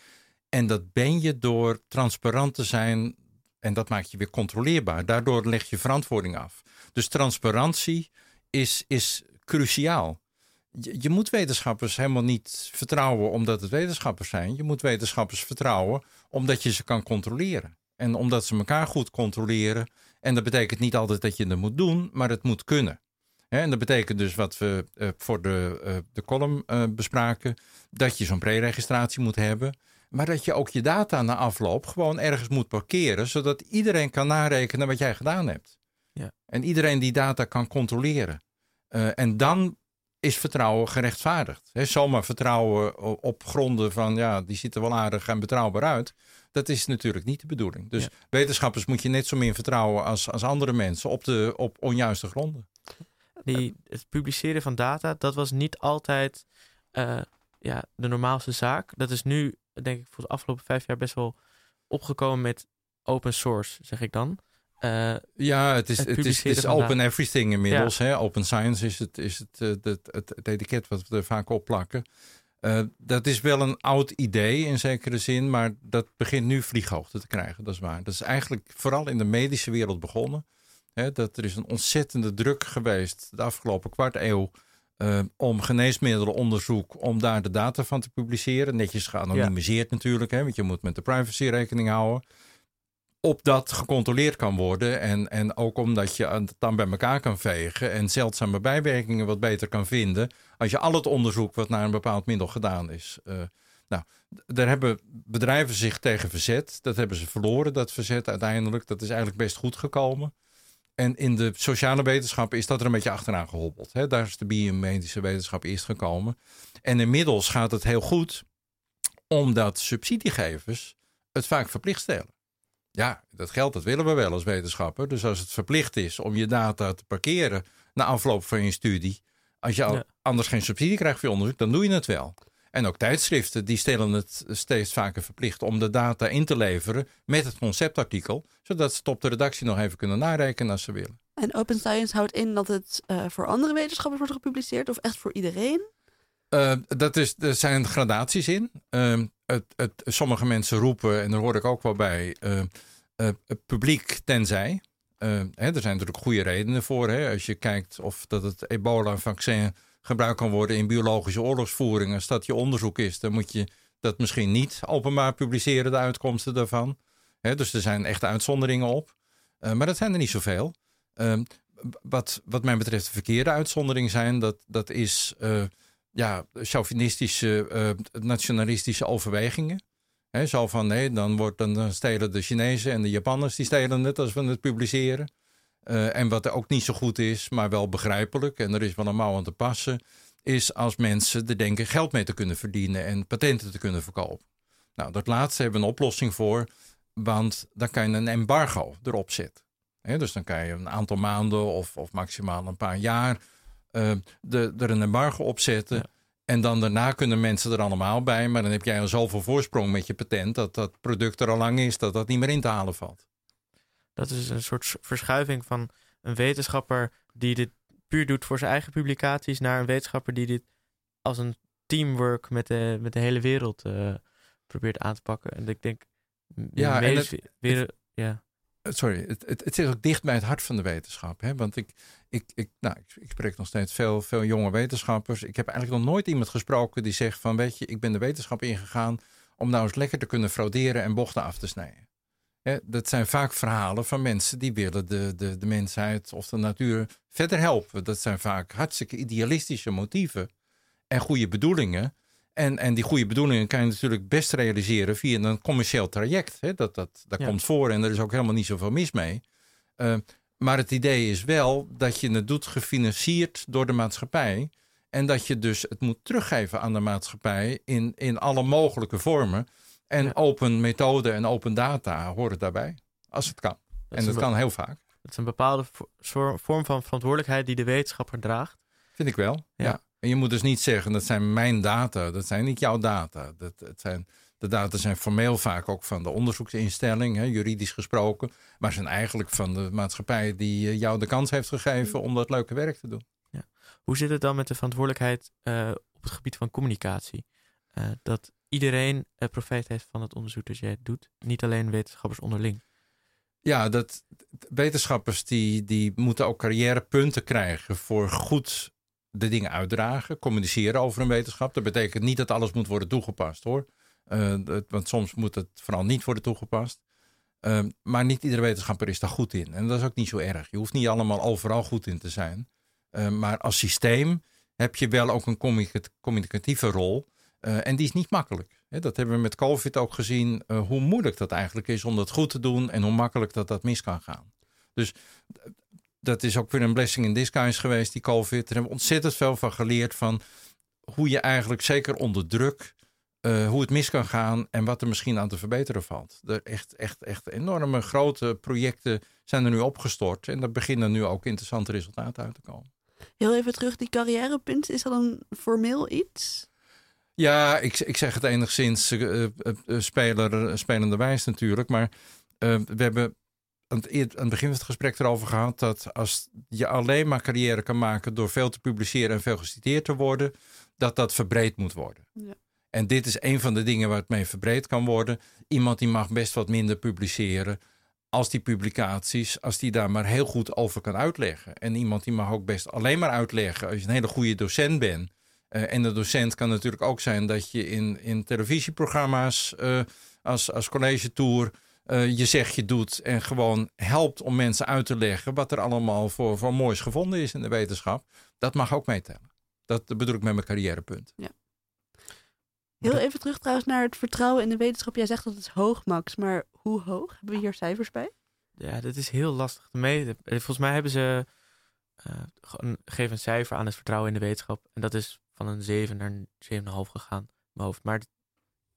[0.50, 3.16] En dat ben je door transparant te zijn.
[3.60, 5.06] En dat maakt je weer controleerbaar.
[5.06, 6.62] Daardoor leg je verantwoording af.
[6.94, 8.10] Dus transparantie
[8.50, 10.22] is, is cruciaal.
[10.72, 14.56] Je, je moet wetenschappers helemaal niet vertrouwen omdat het wetenschappers zijn.
[14.56, 17.78] Je moet wetenschappers vertrouwen omdat je ze kan controleren.
[17.96, 19.92] En omdat ze elkaar goed controleren.
[20.20, 23.02] En dat betekent niet altijd dat je het moet doen, maar het moet kunnen
[23.60, 27.56] en dat betekent dus wat we uh, voor de, uh, de column uh, bespraken,
[27.90, 29.78] dat je zo'n pre-registratie moet hebben.
[30.10, 34.28] Maar dat je ook je data na afloop gewoon ergens moet parkeren, zodat iedereen kan
[34.28, 35.78] narekenen wat jij gedaan hebt.
[36.12, 36.32] Ja.
[36.46, 38.44] En iedereen die data kan controleren.
[39.16, 39.78] en dan
[40.20, 41.70] is vertrouwen gerechtvaardigd.
[41.74, 46.14] He, zomaar vertrouwen op gronden van ja, die ziet er wel aardig en betrouwbaar uit.
[46.52, 47.90] Dat is natuurlijk niet de bedoeling.
[47.90, 51.78] Dus wetenschappers moet je net zo min vertrouwen als, als andere mensen op, de, op
[51.80, 52.70] onjuiste gronden
[53.44, 56.46] die, het publiceren van data, dat was niet altijd
[56.94, 57.22] uh,
[57.60, 58.94] ja, de normaalste zaak.
[58.96, 61.36] Dat is nu, denk ik, voor de afgelopen vijf jaar best wel
[61.88, 62.68] opgekomen met
[63.04, 64.38] open source, zeg ik dan.
[64.80, 67.98] Uh, ja, het is, het, het is, het is open everything inmiddels.
[67.98, 68.06] Ja.
[68.06, 68.18] Hè?
[68.18, 71.66] Open science is, het, is het, het, het, het, etiket wat we er vaak op
[71.66, 72.04] plakken.
[72.62, 77.20] Uh, dat is wel een oud idee in zekere zin, maar dat begint nu vlieghoogte
[77.20, 77.64] te krijgen.
[77.64, 78.04] Dat is waar.
[78.04, 80.46] Dat is eigenlijk vooral in de medische wereld begonnen
[80.94, 84.52] dat er is een ontzettende druk geweest de afgelopen kwart eeuw
[84.98, 88.76] uh, om geneesmiddelenonderzoek, om daar de data van te publiceren.
[88.76, 92.24] Netjes geanonimiseerd natuurlijk, hè, want je moet met de privacy rekening houden.
[93.22, 95.00] op dat gecontroleerd kan worden.
[95.00, 99.40] En, en ook omdat je het dan bij elkaar kan vegen en zeldzame bijwerkingen wat
[99.40, 100.30] beter kan vinden.
[100.58, 103.20] Als je al het onderzoek wat naar een bepaald middel gedaan is.
[103.24, 103.42] Uh,
[103.88, 104.04] nou,
[104.46, 106.80] daar hebben bedrijven zich tegen verzet.
[106.82, 108.88] Dat hebben ze verloren, dat verzet uiteindelijk.
[108.88, 110.34] Dat is eigenlijk best goed gekomen.
[110.96, 113.94] En in de sociale wetenschappen is dat er een beetje achteraan gehobbeld.
[113.94, 114.08] Hè?
[114.08, 116.38] Daar is de biomedische wetenschap eerst gekomen.
[116.82, 118.44] En inmiddels gaat het heel goed,
[119.28, 120.96] omdat subsidiegevers
[121.32, 122.34] het vaak verplicht stellen.
[122.92, 125.08] Ja, dat geld dat willen we wel als wetenschapper.
[125.08, 129.22] Dus als het verplicht is om je data te parkeren na afloop van je studie,
[129.60, 132.34] als je anders geen subsidie krijgt voor je onderzoek, dan doe je het wel.
[132.72, 137.08] En ook tijdschriften die stellen het steeds vaker verplicht om de data in te leveren
[137.26, 140.92] met het conceptartikel, zodat ze het op de redactie nog even kunnen narekenen als ze
[140.92, 141.20] willen.
[141.34, 145.18] En Open Science houdt in dat het uh, voor andere wetenschappers wordt gepubliceerd of echt
[145.18, 145.82] voor iedereen?
[146.50, 148.72] Uh, dat is, er zijn gradaties in.
[148.90, 152.36] Uh, het, het, sommige mensen roepen, en daar hoor ik ook wel bij,
[153.66, 154.82] publiek tenzij.
[155.18, 157.10] Hè, er zijn natuurlijk goede redenen voor.
[157.10, 162.14] Hè, als je kijkt of dat het ebola-vaccin gebruikt kan worden in biologische oorlogsvoering.
[162.14, 163.68] Als dat je onderzoek is, dan moet je
[164.00, 166.98] dat misschien niet openbaar publiceren, de uitkomsten daarvan.
[167.42, 169.16] dus er zijn echte uitzonderingen op.
[169.60, 170.74] Uh, maar dat zijn er niet zoveel.
[171.16, 171.40] Uh,
[172.02, 175.64] wat, wat mij betreft de verkeerde uitzondering zijn, dat, dat is uh,
[176.12, 179.84] ja, chauvinistische, uh, nationalistische overwegingen.
[180.30, 184.04] He, zo van nee, dan, wordt, dan stelen de Chinezen en de Japanners die stelen
[184.04, 185.32] het als we het publiceren.
[185.84, 189.08] Uh, en wat ook niet zo goed is, maar wel begrijpelijk, en er is wel
[189.08, 190.00] een mouw aan te passen,
[190.44, 194.46] is als mensen er denken geld mee te kunnen verdienen en patenten te kunnen verkopen.
[194.96, 196.68] Nou, dat laatste hebben we een oplossing voor,
[197.14, 199.64] want dan kan je een embargo erop zetten.
[200.02, 203.38] dus dan kan je een aantal maanden of, of maximaal een paar jaar
[203.92, 204.12] uh,
[204.42, 206.04] de, er een embargo op zetten.
[206.46, 209.92] En dan daarna kunnen mensen er allemaal bij, maar dan heb jij al zoveel voorsprong
[209.92, 212.62] met je patent dat dat product er al lang is dat dat niet meer in
[212.62, 213.28] te halen valt.
[214.14, 215.90] Dat is een soort verschuiving van
[216.22, 217.70] een wetenschapper die dit
[218.08, 220.64] puur doet voor zijn eigen publicaties naar een wetenschapper die dit
[221.22, 221.56] als een
[221.86, 224.16] teamwork met de, met de hele wereld uh,
[224.68, 225.52] probeert aan te pakken.
[225.52, 226.04] En ik denk,
[226.74, 228.44] ja, het, weer, ja.
[228.84, 231.42] Sorry, het, het, het zit ook dicht bij het hart van de wetenschap.
[231.42, 231.56] Hè?
[231.56, 231.94] Want ik,
[232.30, 235.44] ik, ik, nou, ik, ik spreek nog steeds veel, veel jonge wetenschappers.
[235.44, 238.18] Ik heb eigenlijk nog nooit iemand gesproken die zegt van weet je, ik ben de
[238.18, 239.18] wetenschap ingegaan
[239.56, 242.10] om nou eens lekker te kunnen frauderen en bochten af te snijden
[242.84, 247.08] dat zijn vaak verhalen van mensen die willen de, de, de mensheid of de natuur
[247.30, 248.04] verder helpen.
[248.04, 250.50] Dat zijn vaak hartstikke idealistische motieven
[251.08, 252.16] en goede bedoelingen.
[252.54, 256.58] En, en die goede bedoelingen kan je natuurlijk best realiseren via een commercieel traject.
[256.76, 259.42] dat dat, dat komt voor en er is ook helemaal niet zoveel mis mee.
[259.98, 260.16] Uh,
[260.58, 264.70] maar het idee is wel dat je het doet gefinancierd door de maatschappij.
[265.10, 269.68] En dat je dus het moet teruggeven aan de maatschappij in, in alle mogelijke vormen.
[270.12, 272.98] En open methode en open data horen daarbij,
[273.30, 273.78] als het kan.
[274.10, 275.00] en dat kan heel vaak.
[275.22, 275.86] Dat is een bepaalde
[276.56, 278.78] vorm van verantwoordelijkheid die de wetenschapper draagt.
[279.12, 280.02] Vind ik wel, ja.
[280.20, 283.52] En je moet dus niet zeggen, dat zijn mijn data, dat zijn niet jouw data.
[283.58, 288.52] Dat, het zijn, de data zijn formeel vaak ook van de onderzoeksinstelling, hè, juridisch gesproken.
[288.80, 292.50] Maar zijn eigenlijk van de maatschappij die eh, jou de kans heeft gegeven om dat
[292.50, 293.26] leuke werk te doen.
[293.50, 293.68] Ja.
[294.04, 297.46] Hoe zit het dan met de verantwoordelijkheid uh, op het gebied van communicatie?
[297.94, 301.30] Uh, dat iedereen uh, profijt heeft van het onderzoek dat jij doet.
[301.40, 302.84] Niet alleen wetenschappers onderling.
[303.62, 304.24] Ja, dat,
[304.70, 308.92] wetenschappers die, die moeten ook carrièrepunten krijgen voor goed
[309.32, 311.74] de dingen uitdragen, communiceren over een wetenschap.
[311.74, 313.86] Dat betekent niet dat alles moet worden toegepast hoor.
[314.28, 314.56] Uh,
[314.88, 317.02] want soms moet het vooral niet worden toegepast.
[317.62, 319.74] Uh, maar niet iedere wetenschapper is daar goed in.
[319.74, 320.72] En dat is ook niet zo erg.
[320.72, 322.70] Je hoeft niet allemaal overal goed in te zijn.
[323.12, 324.44] Uh, maar als systeem
[324.76, 325.58] heb je wel ook een
[326.22, 327.28] communicatieve rol.
[327.62, 328.80] Uh, en die is niet makkelijk.
[328.90, 332.30] dat hebben we met COVID ook gezien, uh, hoe moeilijk dat eigenlijk is om dat
[332.30, 334.54] goed te doen en hoe makkelijk dat dat mis kan gaan.
[334.94, 335.14] Dus
[336.20, 338.50] dat is ook weer een blessing in disguise geweest, die COVID.
[338.50, 340.42] Daar hebben we ontzettend veel van geleerd van
[341.14, 342.96] hoe je eigenlijk zeker onder druk,
[343.42, 346.42] uh, hoe het mis kan gaan en wat er misschien aan te verbeteren valt.
[346.46, 351.26] Er echt, echt, echt enorme grote projecten zijn er nu opgestort en er beginnen nu
[351.26, 352.92] ook interessante resultaten uit te komen.
[353.38, 356.70] Heel even terug, die carrièrepunt, is dat een formeel iets?
[357.34, 359.48] Ja, ik, ik zeg het enigszins uh,
[359.88, 361.90] speler, spelende wijs natuurlijk.
[361.90, 362.10] Maar
[362.58, 363.36] we hebben
[363.88, 367.42] aan het, aan het, begin van het gesprek erover gehad dat als je alleen maar
[367.42, 370.52] carrière kan maken door veel te publiceren en veel geciteerd te worden,
[370.98, 372.24] dat dat verbreed moet worden.
[372.34, 372.54] Ja.
[372.90, 375.40] En dit is een van de dingen waar het mee verbreed kan worden.
[375.68, 377.80] Iemand die mag best wat minder publiceren
[378.30, 381.74] als die publicaties, als die daar maar heel goed over kan uitleggen.
[381.74, 385.00] En iemand die mag ook best alleen maar uitleggen als je een hele goede docent
[385.00, 385.32] bent
[385.72, 390.00] uh, en de docent kan natuurlijk ook zijn dat je in, in televisieprogramma's uh,
[390.42, 391.72] als, als college tour
[392.04, 395.80] eh, je zegt je doet en gewoon helpt om mensen uit te leggen wat er
[395.80, 398.26] allemaal voor, voor moois gevonden is in de wetenschap.
[398.58, 399.52] Dat mag ook meetellen.
[399.86, 401.34] Dat bedoel ik met mijn carrièrepunt.
[402.98, 405.16] Heel even terug trouwens naar het vertrouwen in de wetenschap.
[405.16, 406.36] Jij zegt dat het is hoog, Max.
[406.36, 407.32] Maar hoe hoog?
[407.32, 408.32] Hebben we hier cijfers bij?
[408.72, 410.38] Ja, dat is heel lastig te meten.
[410.44, 411.46] Eh, Volgens mij hebben ze
[412.16, 414.88] eh, gewoon- geven een cijfer aan het vertrouwen in de wetenschap.
[414.94, 416.48] En dat is van een 7 naar een
[416.84, 418.04] 7,5 gegaan in mijn hoofd.
[418.04, 418.22] Maar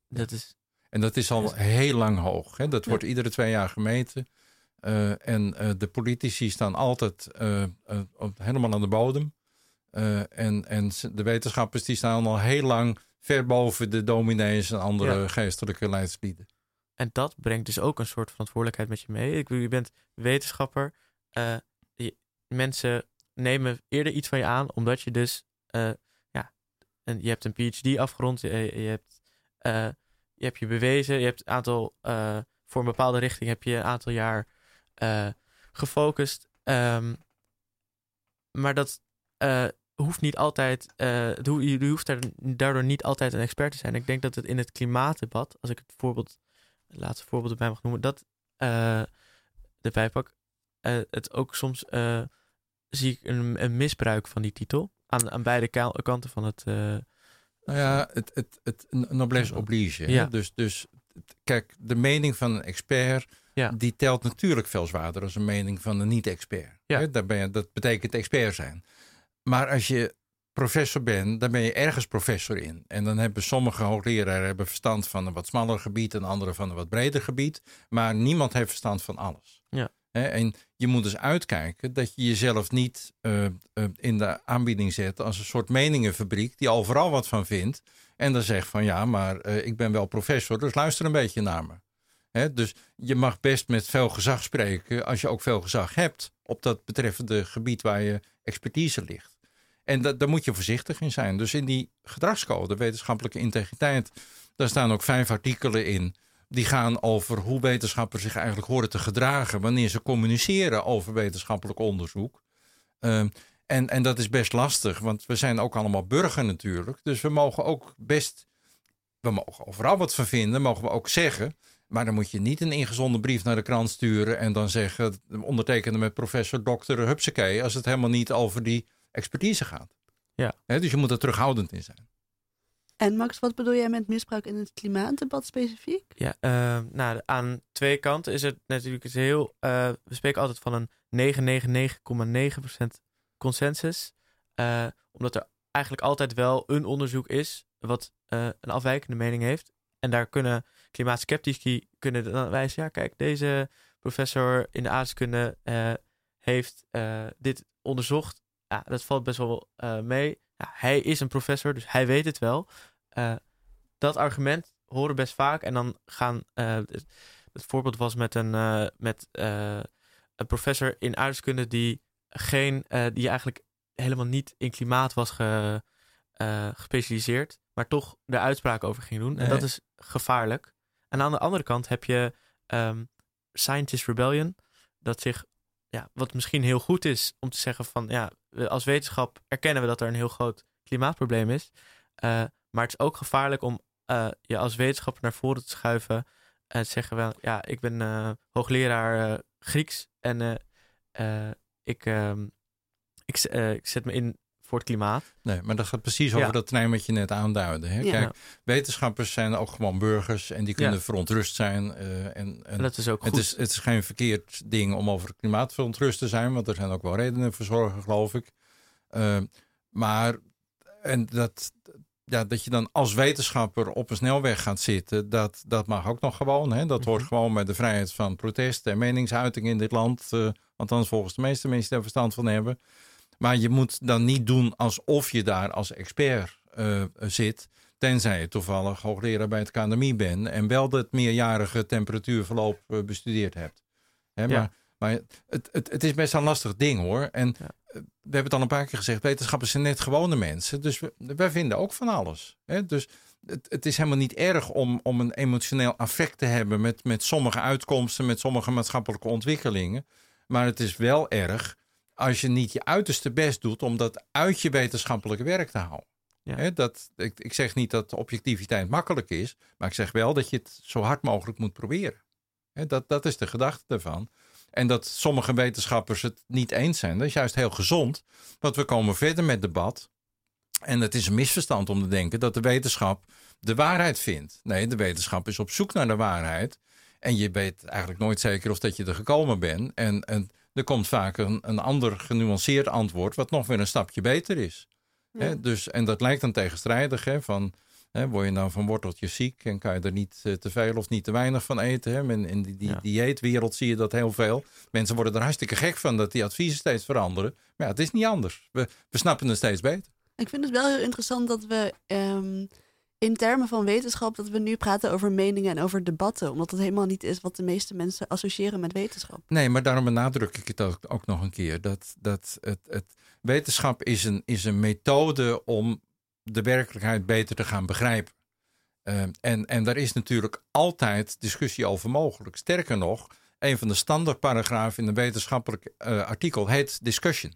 [0.08, 0.54] dat is...
[0.88, 2.56] En dat is al heel lang hoog.
[2.56, 2.68] Hè?
[2.68, 4.28] Dat wordt iedere twee jaar gemeten.
[4.80, 7.64] Eh, en eh, de politici staan altijd eh,
[8.16, 9.34] op- helemaal aan de bodem.
[9.90, 15.14] En, en de wetenschappers die staan al heel lang ver boven de dominees en andere
[15.20, 15.28] Ja.
[15.28, 16.46] geestelijke leidslieden.
[16.94, 19.38] En dat brengt dus ook een soort verantwoordelijkheid met je mee.
[19.38, 20.94] Ik bedoel, je bent wetenschapper.
[21.94, 23.04] je- mensen
[23.34, 25.44] nemen eerder iets van je aan, omdat je dus,
[27.04, 29.20] en je hebt een PhD afgerond, je, hebt,
[29.58, 29.88] eh,
[30.34, 33.74] je hebt je bewezen, je hebt een aantal, eh, voor een bepaalde richting heb je
[33.74, 34.46] een aantal jaar
[34.94, 35.28] eh,
[35.72, 36.48] gefocust.
[36.62, 37.14] Ehm,
[38.50, 39.02] maar dat
[39.94, 43.94] hoeft niet altijd, je hoeft daar, daardoor niet altijd een expert te zijn.
[43.94, 46.38] Ik denk dat het in het klimaatdebat, als ik het voorbeeld
[46.86, 48.24] het laatste voorbeeld erbij mag noemen, dat
[49.80, 50.34] erbij pak,
[51.10, 51.84] het ook soms
[52.88, 56.62] zie ik een misbruik van die titel aan, aan beide ka- kanten van het.
[56.64, 56.74] eh,
[57.64, 60.10] Nou ja, het, het, het noblesse oblige.
[60.10, 60.24] Ja.
[60.26, 60.86] Dus, dus
[61.44, 63.70] kijk, de mening van een expert, Ja.
[63.76, 66.78] die telt natuurlijk veel zwaarder als een mening van een niet-expert.
[66.86, 67.06] Ja.
[67.06, 68.84] Daar ben je, dat betekent expert zijn.
[69.42, 70.14] Maar als je
[70.52, 72.84] professor bent, dan ben je ergens professor in.
[72.86, 76.68] En dan hebben sommige hoogleraren hebben verstand van een wat smaller gebied en anderen van
[76.70, 77.62] een wat breder gebied.
[77.88, 79.62] Maar niemand heeft verstand van alles.
[79.68, 79.88] Ja.
[80.22, 83.52] En je moet dus uitkijken dat je jezelf niet eh, eh,
[83.96, 87.82] in de aanbieding zet als een soort meningenfabriek die overal wat van vindt.
[88.16, 91.40] En dan zegt van ja, maar eh, ik ben wel professor, dus luister een beetje
[91.40, 91.74] naar me.
[92.30, 96.32] Hè, dus je mag best met veel gezag spreken als je ook veel gezag hebt
[96.42, 99.36] op dat betreffende gebied waar je expertise ligt.
[99.84, 101.36] En da- daar moet je voorzichtig in zijn.
[101.36, 104.10] Dus in die gedragscode, wetenschappelijke integriteit,
[104.56, 106.14] daar staan ook vijf artikelen in.
[106.48, 111.78] Die gaan over hoe wetenschappers zich eigenlijk horen te gedragen wanneer ze communiceren over wetenschappelijk
[111.78, 112.42] onderzoek.
[112.98, 113.28] Ehm,
[113.66, 117.00] en, en dat is best lastig, want we zijn ook allemaal burger natuurlijk.
[117.02, 118.46] Dus we mogen ook best,
[119.20, 121.56] we mogen overal wat van vinden, mogen we ook zeggen.
[121.86, 125.14] Maar dan moet je niet een ingezonden brief naar de krant sturen en dan zeggen,
[125.40, 129.94] ondertekenen met professor dokter Hupsakee, als het helemaal niet over die expertise gaat.
[130.34, 130.54] Ja.
[130.66, 132.08] Dus je moet er terughoudend in zijn.
[132.96, 136.04] En Max, wat bedoel jij met misbruik in het klimaatdebat specifiek?
[136.14, 139.56] Ja, eh, nou, aan twee kanten is het natuurlijk heel.
[139.58, 143.00] eh, we spreken altijd van een 999,9%
[143.36, 144.12] consensus.
[144.54, 149.72] eh, omdat er eigenlijk altijd wel een onderzoek is wat eh, een afwijkende mening heeft.
[149.98, 152.82] En daar kunnen klimaatskeptici kunnen dan wijzen.
[152.82, 155.58] Ja, kijk, deze professor in de aardrijkskunde
[156.40, 156.84] heeft
[157.38, 158.42] dit onderzocht.
[158.66, 159.68] Ja, dat valt best wel
[160.02, 160.40] mee.
[160.64, 162.68] Ja, hij is een professor, dus hij weet het wel.
[163.08, 163.34] Eh,
[163.98, 165.62] dat argument horen best vaak.
[165.62, 166.42] En dan gaan.
[166.54, 167.06] eh, het,
[167.52, 169.28] voorbeeld was met een, eh, met,
[170.36, 173.62] een professor in aardrijkskunde die geen, die eigenlijk
[173.94, 175.82] helemaal niet in klimaat was ge,
[176.74, 179.38] gespecialiseerd, maar toch de uitspraak over ging doen.
[179.38, 180.74] En dat is gevaarlijk.
[181.08, 182.34] En aan de andere kant heb je
[182.66, 183.04] ehm,
[183.52, 184.56] Scientist Rebellion,
[184.98, 185.44] dat zich,
[185.94, 188.30] ja, wat misschien heel goed is om te zeggen van, ja,
[188.68, 191.70] als wetenschap erkennen we dat er een heel groot klimaatprobleem is.
[192.14, 196.26] Eh, maar het is ook gevaarlijk om eh, je als wetenschapper naar voren te schuiven
[196.66, 200.58] en te zeggen wel, ja, ik ben eh, hoogleraar Grieks en
[201.82, 202.46] ik, ehm,
[203.24, 203.38] ik,
[203.74, 205.22] ik zet me in voor het klimaat.
[205.42, 206.38] Nee, maar dat gaat precies Ja.
[206.38, 207.86] over dat terrein wat je net aanduidde.
[207.86, 208.00] Hè?
[208.00, 208.10] Ja.
[208.10, 211.00] Kijk, wetenschappers zijn ook gewoon burgers en die kunnen Ja.
[211.00, 211.94] verontrust zijn.
[211.94, 213.30] eh, en, en En dat is ook goed.
[213.30, 216.74] het, is, het is geen verkeerd ding om over klimaat verontrust te zijn, want er
[216.74, 218.50] zijn ook wel redenen voor zorgen, geloof ik.
[219.08, 219.36] Eh,
[219.88, 220.36] maar
[221.02, 221.72] en dat,
[222.24, 226.20] ja, dat je dan als wetenschapper op een snelweg gaat zitten, dat, dat mag ook
[226.20, 226.72] nog gewoon.
[226.72, 226.86] Hè?
[226.86, 227.28] Dat hoort Mhm.
[227.28, 230.26] gewoon bij de vrijheid van protest en meningsuiting in dit land.
[230.30, 232.80] eh althans, volgens de meeste mensen die er verstand van hebben.
[233.44, 237.68] Maar je moet dan niet doen alsof je daar als expert eh, zit.
[237.98, 240.46] Tenzij je toevallig hoogleraar bij het KNMI bent.
[240.46, 243.82] En wel dat meerjarige temperatuurverloop eh, bestudeerd hebt.
[244.34, 244.48] Hè, Ja.
[244.58, 245.10] Maar, maar
[245.46, 247.22] het, het, het is best een lastig ding hoor.
[247.32, 247.66] En Ja.
[247.86, 249.22] eh, we hebben het al een paar keer gezegd.
[249.22, 250.80] Wetenschappers zijn net gewone mensen.
[250.80, 252.56] Dus we, wij vinden ook van alles.
[252.64, 252.86] Hè?
[252.86, 253.08] Dus
[253.46, 256.80] het, het is helemaal niet erg om, om een emotioneel affect te hebben.
[256.80, 258.26] Met, met sommige uitkomsten.
[258.26, 260.06] Met sommige maatschappelijke ontwikkelingen.
[260.46, 261.76] Maar het is wel erg
[262.14, 266.08] als je niet je uiterste best doet om dat uit je wetenschappelijke werk te houden.
[266.42, 266.70] Ja.
[266.70, 270.56] Dat, ik, ik zeg niet dat objectiviteit makkelijk is, maar ik zeg wel dat je
[270.56, 272.22] het zo hard mogelijk moet proberen.
[272.72, 274.28] Hè, dat, dat is de gedachte ervan.
[274.70, 278.24] En dat sommige wetenschappers het niet eens zijn, dat is juist heel gezond.
[278.60, 280.10] Want we komen verder met debat.
[280.80, 283.24] En het is een misverstand om te denken dat de wetenschap
[283.58, 284.60] de waarheid vindt.
[284.62, 286.78] Nee, de wetenschap is op zoek naar de waarheid.
[287.18, 289.92] En je weet eigenlijk nooit zeker of dat je er gekomen bent.
[289.94, 294.20] En, en er komt vaak een, een ander genuanceerd antwoord, wat nog weer een stapje
[294.20, 294.88] beter is.
[295.38, 297.24] Hè, dus, en dat lijkt dan tegenstrijdig.
[297.24, 297.72] Hè, van,
[298.10, 300.94] hè, word je nou van worteltjes ziek en kan je er niet eh, te veel
[300.96, 302.12] of niet te weinig van eten?
[302.12, 302.28] Hè?
[302.32, 302.98] En in die, die Ja.
[303.02, 304.64] dieetwereld zie je dat heel veel.
[304.90, 307.54] Mensen worden er hartstikke gek van dat die adviezen steeds veranderen.
[307.76, 308.68] Maar ja, het is niet anders.
[308.72, 310.12] We, we snappen het steeds beter.
[310.36, 312.66] Ik vind het wel heel interessant dat we ehm,
[313.24, 316.50] in termen van wetenschap, dat we nu praten over meningen en over debatten.
[316.50, 319.40] Omdat het helemaal niet is wat de meeste mensen associëren met wetenschap.
[319.48, 321.80] Nee, maar daarom benadruk ik het ook, nog een keer.
[321.80, 326.02] Dat, dat het, het, wetenschap is een, is een methode om
[326.42, 328.32] de werkelijkheid beter te gaan begrijpen.
[329.02, 332.56] Eh, en, en daar is natuurlijk altijd discussie over mogelijk.
[332.56, 333.26] Sterker nog,
[333.58, 337.54] een van de standaardparagrafen in een wetenschappelijk eh, artikel heet discussion.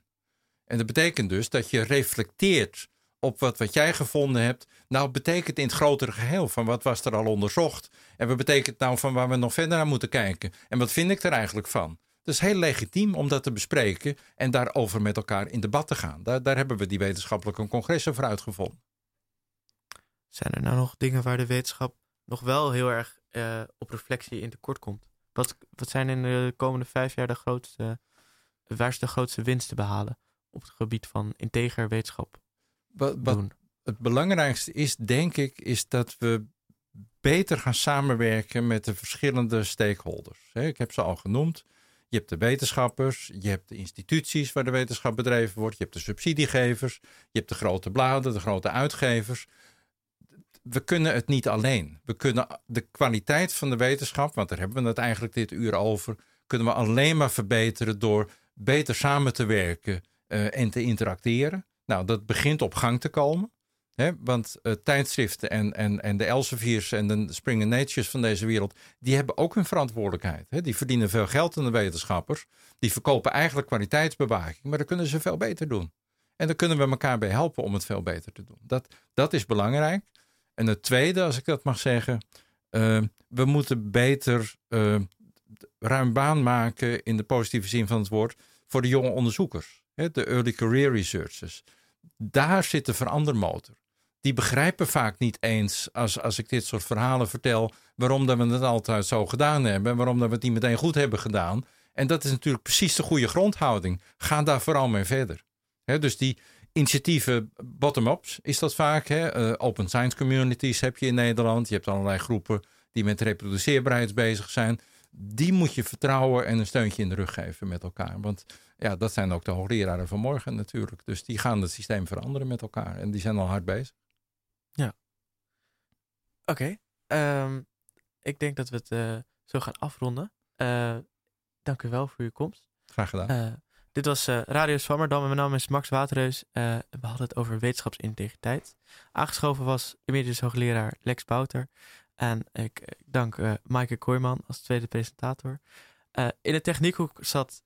[0.64, 2.88] En dat betekent dus dat je reflecteert
[3.20, 4.66] op wat, wat jij gevonden hebt.
[4.88, 7.90] Nou, betekent in het grotere geheel van wat was er al onderzocht.
[8.16, 10.52] En wat betekent nou van waar we nog verder naar moeten kijken.
[10.68, 11.98] En wat vind ik er eigenlijk van?
[12.24, 15.94] Het is heel legitiem om dat te bespreken en daarover met elkaar in debat te
[15.94, 16.22] gaan.
[16.22, 18.82] Daar, daar hebben we die wetenschappelijke congressen voor uitgevonden.
[20.28, 24.40] Zijn er nou nog dingen waar de wetenschap nog wel heel erg eh, op reflectie
[24.40, 25.06] in tekort komt?
[25.32, 28.00] Wat, wat zijn in de komende vijf jaar de grootste,
[28.66, 30.18] waar is de grootste winst te behalen
[30.50, 32.38] op het gebied van integer wetenschap
[32.92, 33.52] Wat, wat doen?
[33.84, 36.44] het belangrijkste is, denk ik, is dat we
[37.20, 40.50] beter gaan samenwerken met de verschillende stakeholders.
[40.52, 41.64] Ik heb ze al genoemd.
[42.08, 45.96] Je hebt de wetenschappers, je hebt de instituties waar de wetenschap bedreven wordt, je hebt
[45.96, 49.46] de subsidiegevers, je hebt de grote bladen, de grote uitgevers.
[50.62, 51.98] We kunnen het niet alleen.
[52.04, 55.74] We kunnen de kwaliteit van de wetenschap, want daar hebben we het eigenlijk dit uur
[55.74, 56.16] over,
[56.46, 61.66] kunnen we alleen maar verbeteren door beter samen te werken eh, en te interacteren.
[61.88, 63.52] Nou, dat begint op gang te komen.
[63.94, 68.46] Hè, want eh, tijdschriften en, en, en de Elsevier's en de Springer Natures van deze
[68.46, 70.46] wereld, die hebben ook hun verantwoordelijkheid.
[70.48, 70.60] Hè.
[70.60, 72.46] Die verdienen veel geld aan de wetenschappers.
[72.78, 75.92] Die verkopen eigenlijk kwaliteitsbewaking, maar dat kunnen ze veel beter doen.
[76.36, 78.58] En daar kunnen we elkaar bij helpen om het veel beter te doen.
[78.60, 80.04] Dat, dat is belangrijk.
[80.54, 82.26] En het tweede, als ik dat mag zeggen,
[82.70, 85.00] eh, we moeten beter eh,
[85.78, 88.36] ruim baan maken in de positieve zin van het woord
[88.66, 89.82] voor de jonge onderzoekers.
[89.94, 91.64] De early career researchers.
[92.16, 93.74] Daar zit de verandermotor.
[94.20, 98.44] Die begrijpen vaak niet eens, als, als ik dit soort verhalen vertel, waarom dat we
[98.44, 101.64] het altijd zo gedaan hebben en waarom dat we het niet meteen goed hebben gedaan.
[101.92, 104.02] En dat is natuurlijk precies de goede grondhouding.
[104.16, 105.44] Ga daar vooral mee verder.
[105.84, 106.38] Dus die
[106.72, 109.08] initiatieven bottom-ups is dat vaak.
[109.08, 111.68] Eh, open science communities heb je in Nederland.
[111.68, 112.60] Je hebt allerlei groepen
[112.92, 114.80] die met reproduceerbaarheid bezig zijn.
[115.10, 118.20] Die moet je vertrouwen en een steuntje in de rug geven met elkaar.
[118.20, 118.44] Want
[118.78, 121.02] ja, dat zijn ook de hoogleraren van morgen natuurlijk.
[121.04, 122.96] Dus die gaan het systeem veranderen met elkaar.
[122.96, 123.94] En die zijn al hard bezig.
[126.48, 126.76] Oké,
[127.06, 127.60] ehm,
[128.20, 130.32] ik denk dat we het eh, zo gaan afronden.
[130.56, 130.96] Eh,
[131.62, 132.68] dank u wel voor uw komst.
[132.86, 133.28] Graag gedaan.
[133.28, 133.52] Eh,
[133.92, 136.44] dit was Radio Swammerdam en mijn naam is Max Waterreus.
[136.52, 138.76] We hadden het over wetenschapsintegriteit.
[139.12, 141.68] Aangeschoven was emeritus hoogleraar Lex Bouter.
[142.14, 145.60] En ik dank Maaike Kooijman als tweede presentator.
[146.40, 147.62] In de techniekhoek zat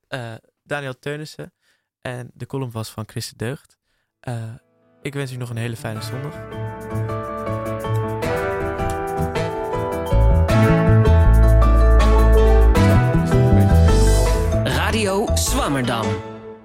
[0.63, 1.55] Daniel Teunissen.
[2.01, 3.79] En de column was van Chris de Deugd.
[4.21, 4.55] Eh,
[5.03, 6.35] ik wens u nog een hele fijne zondag.
[14.65, 16.32] Radio Swammerdam.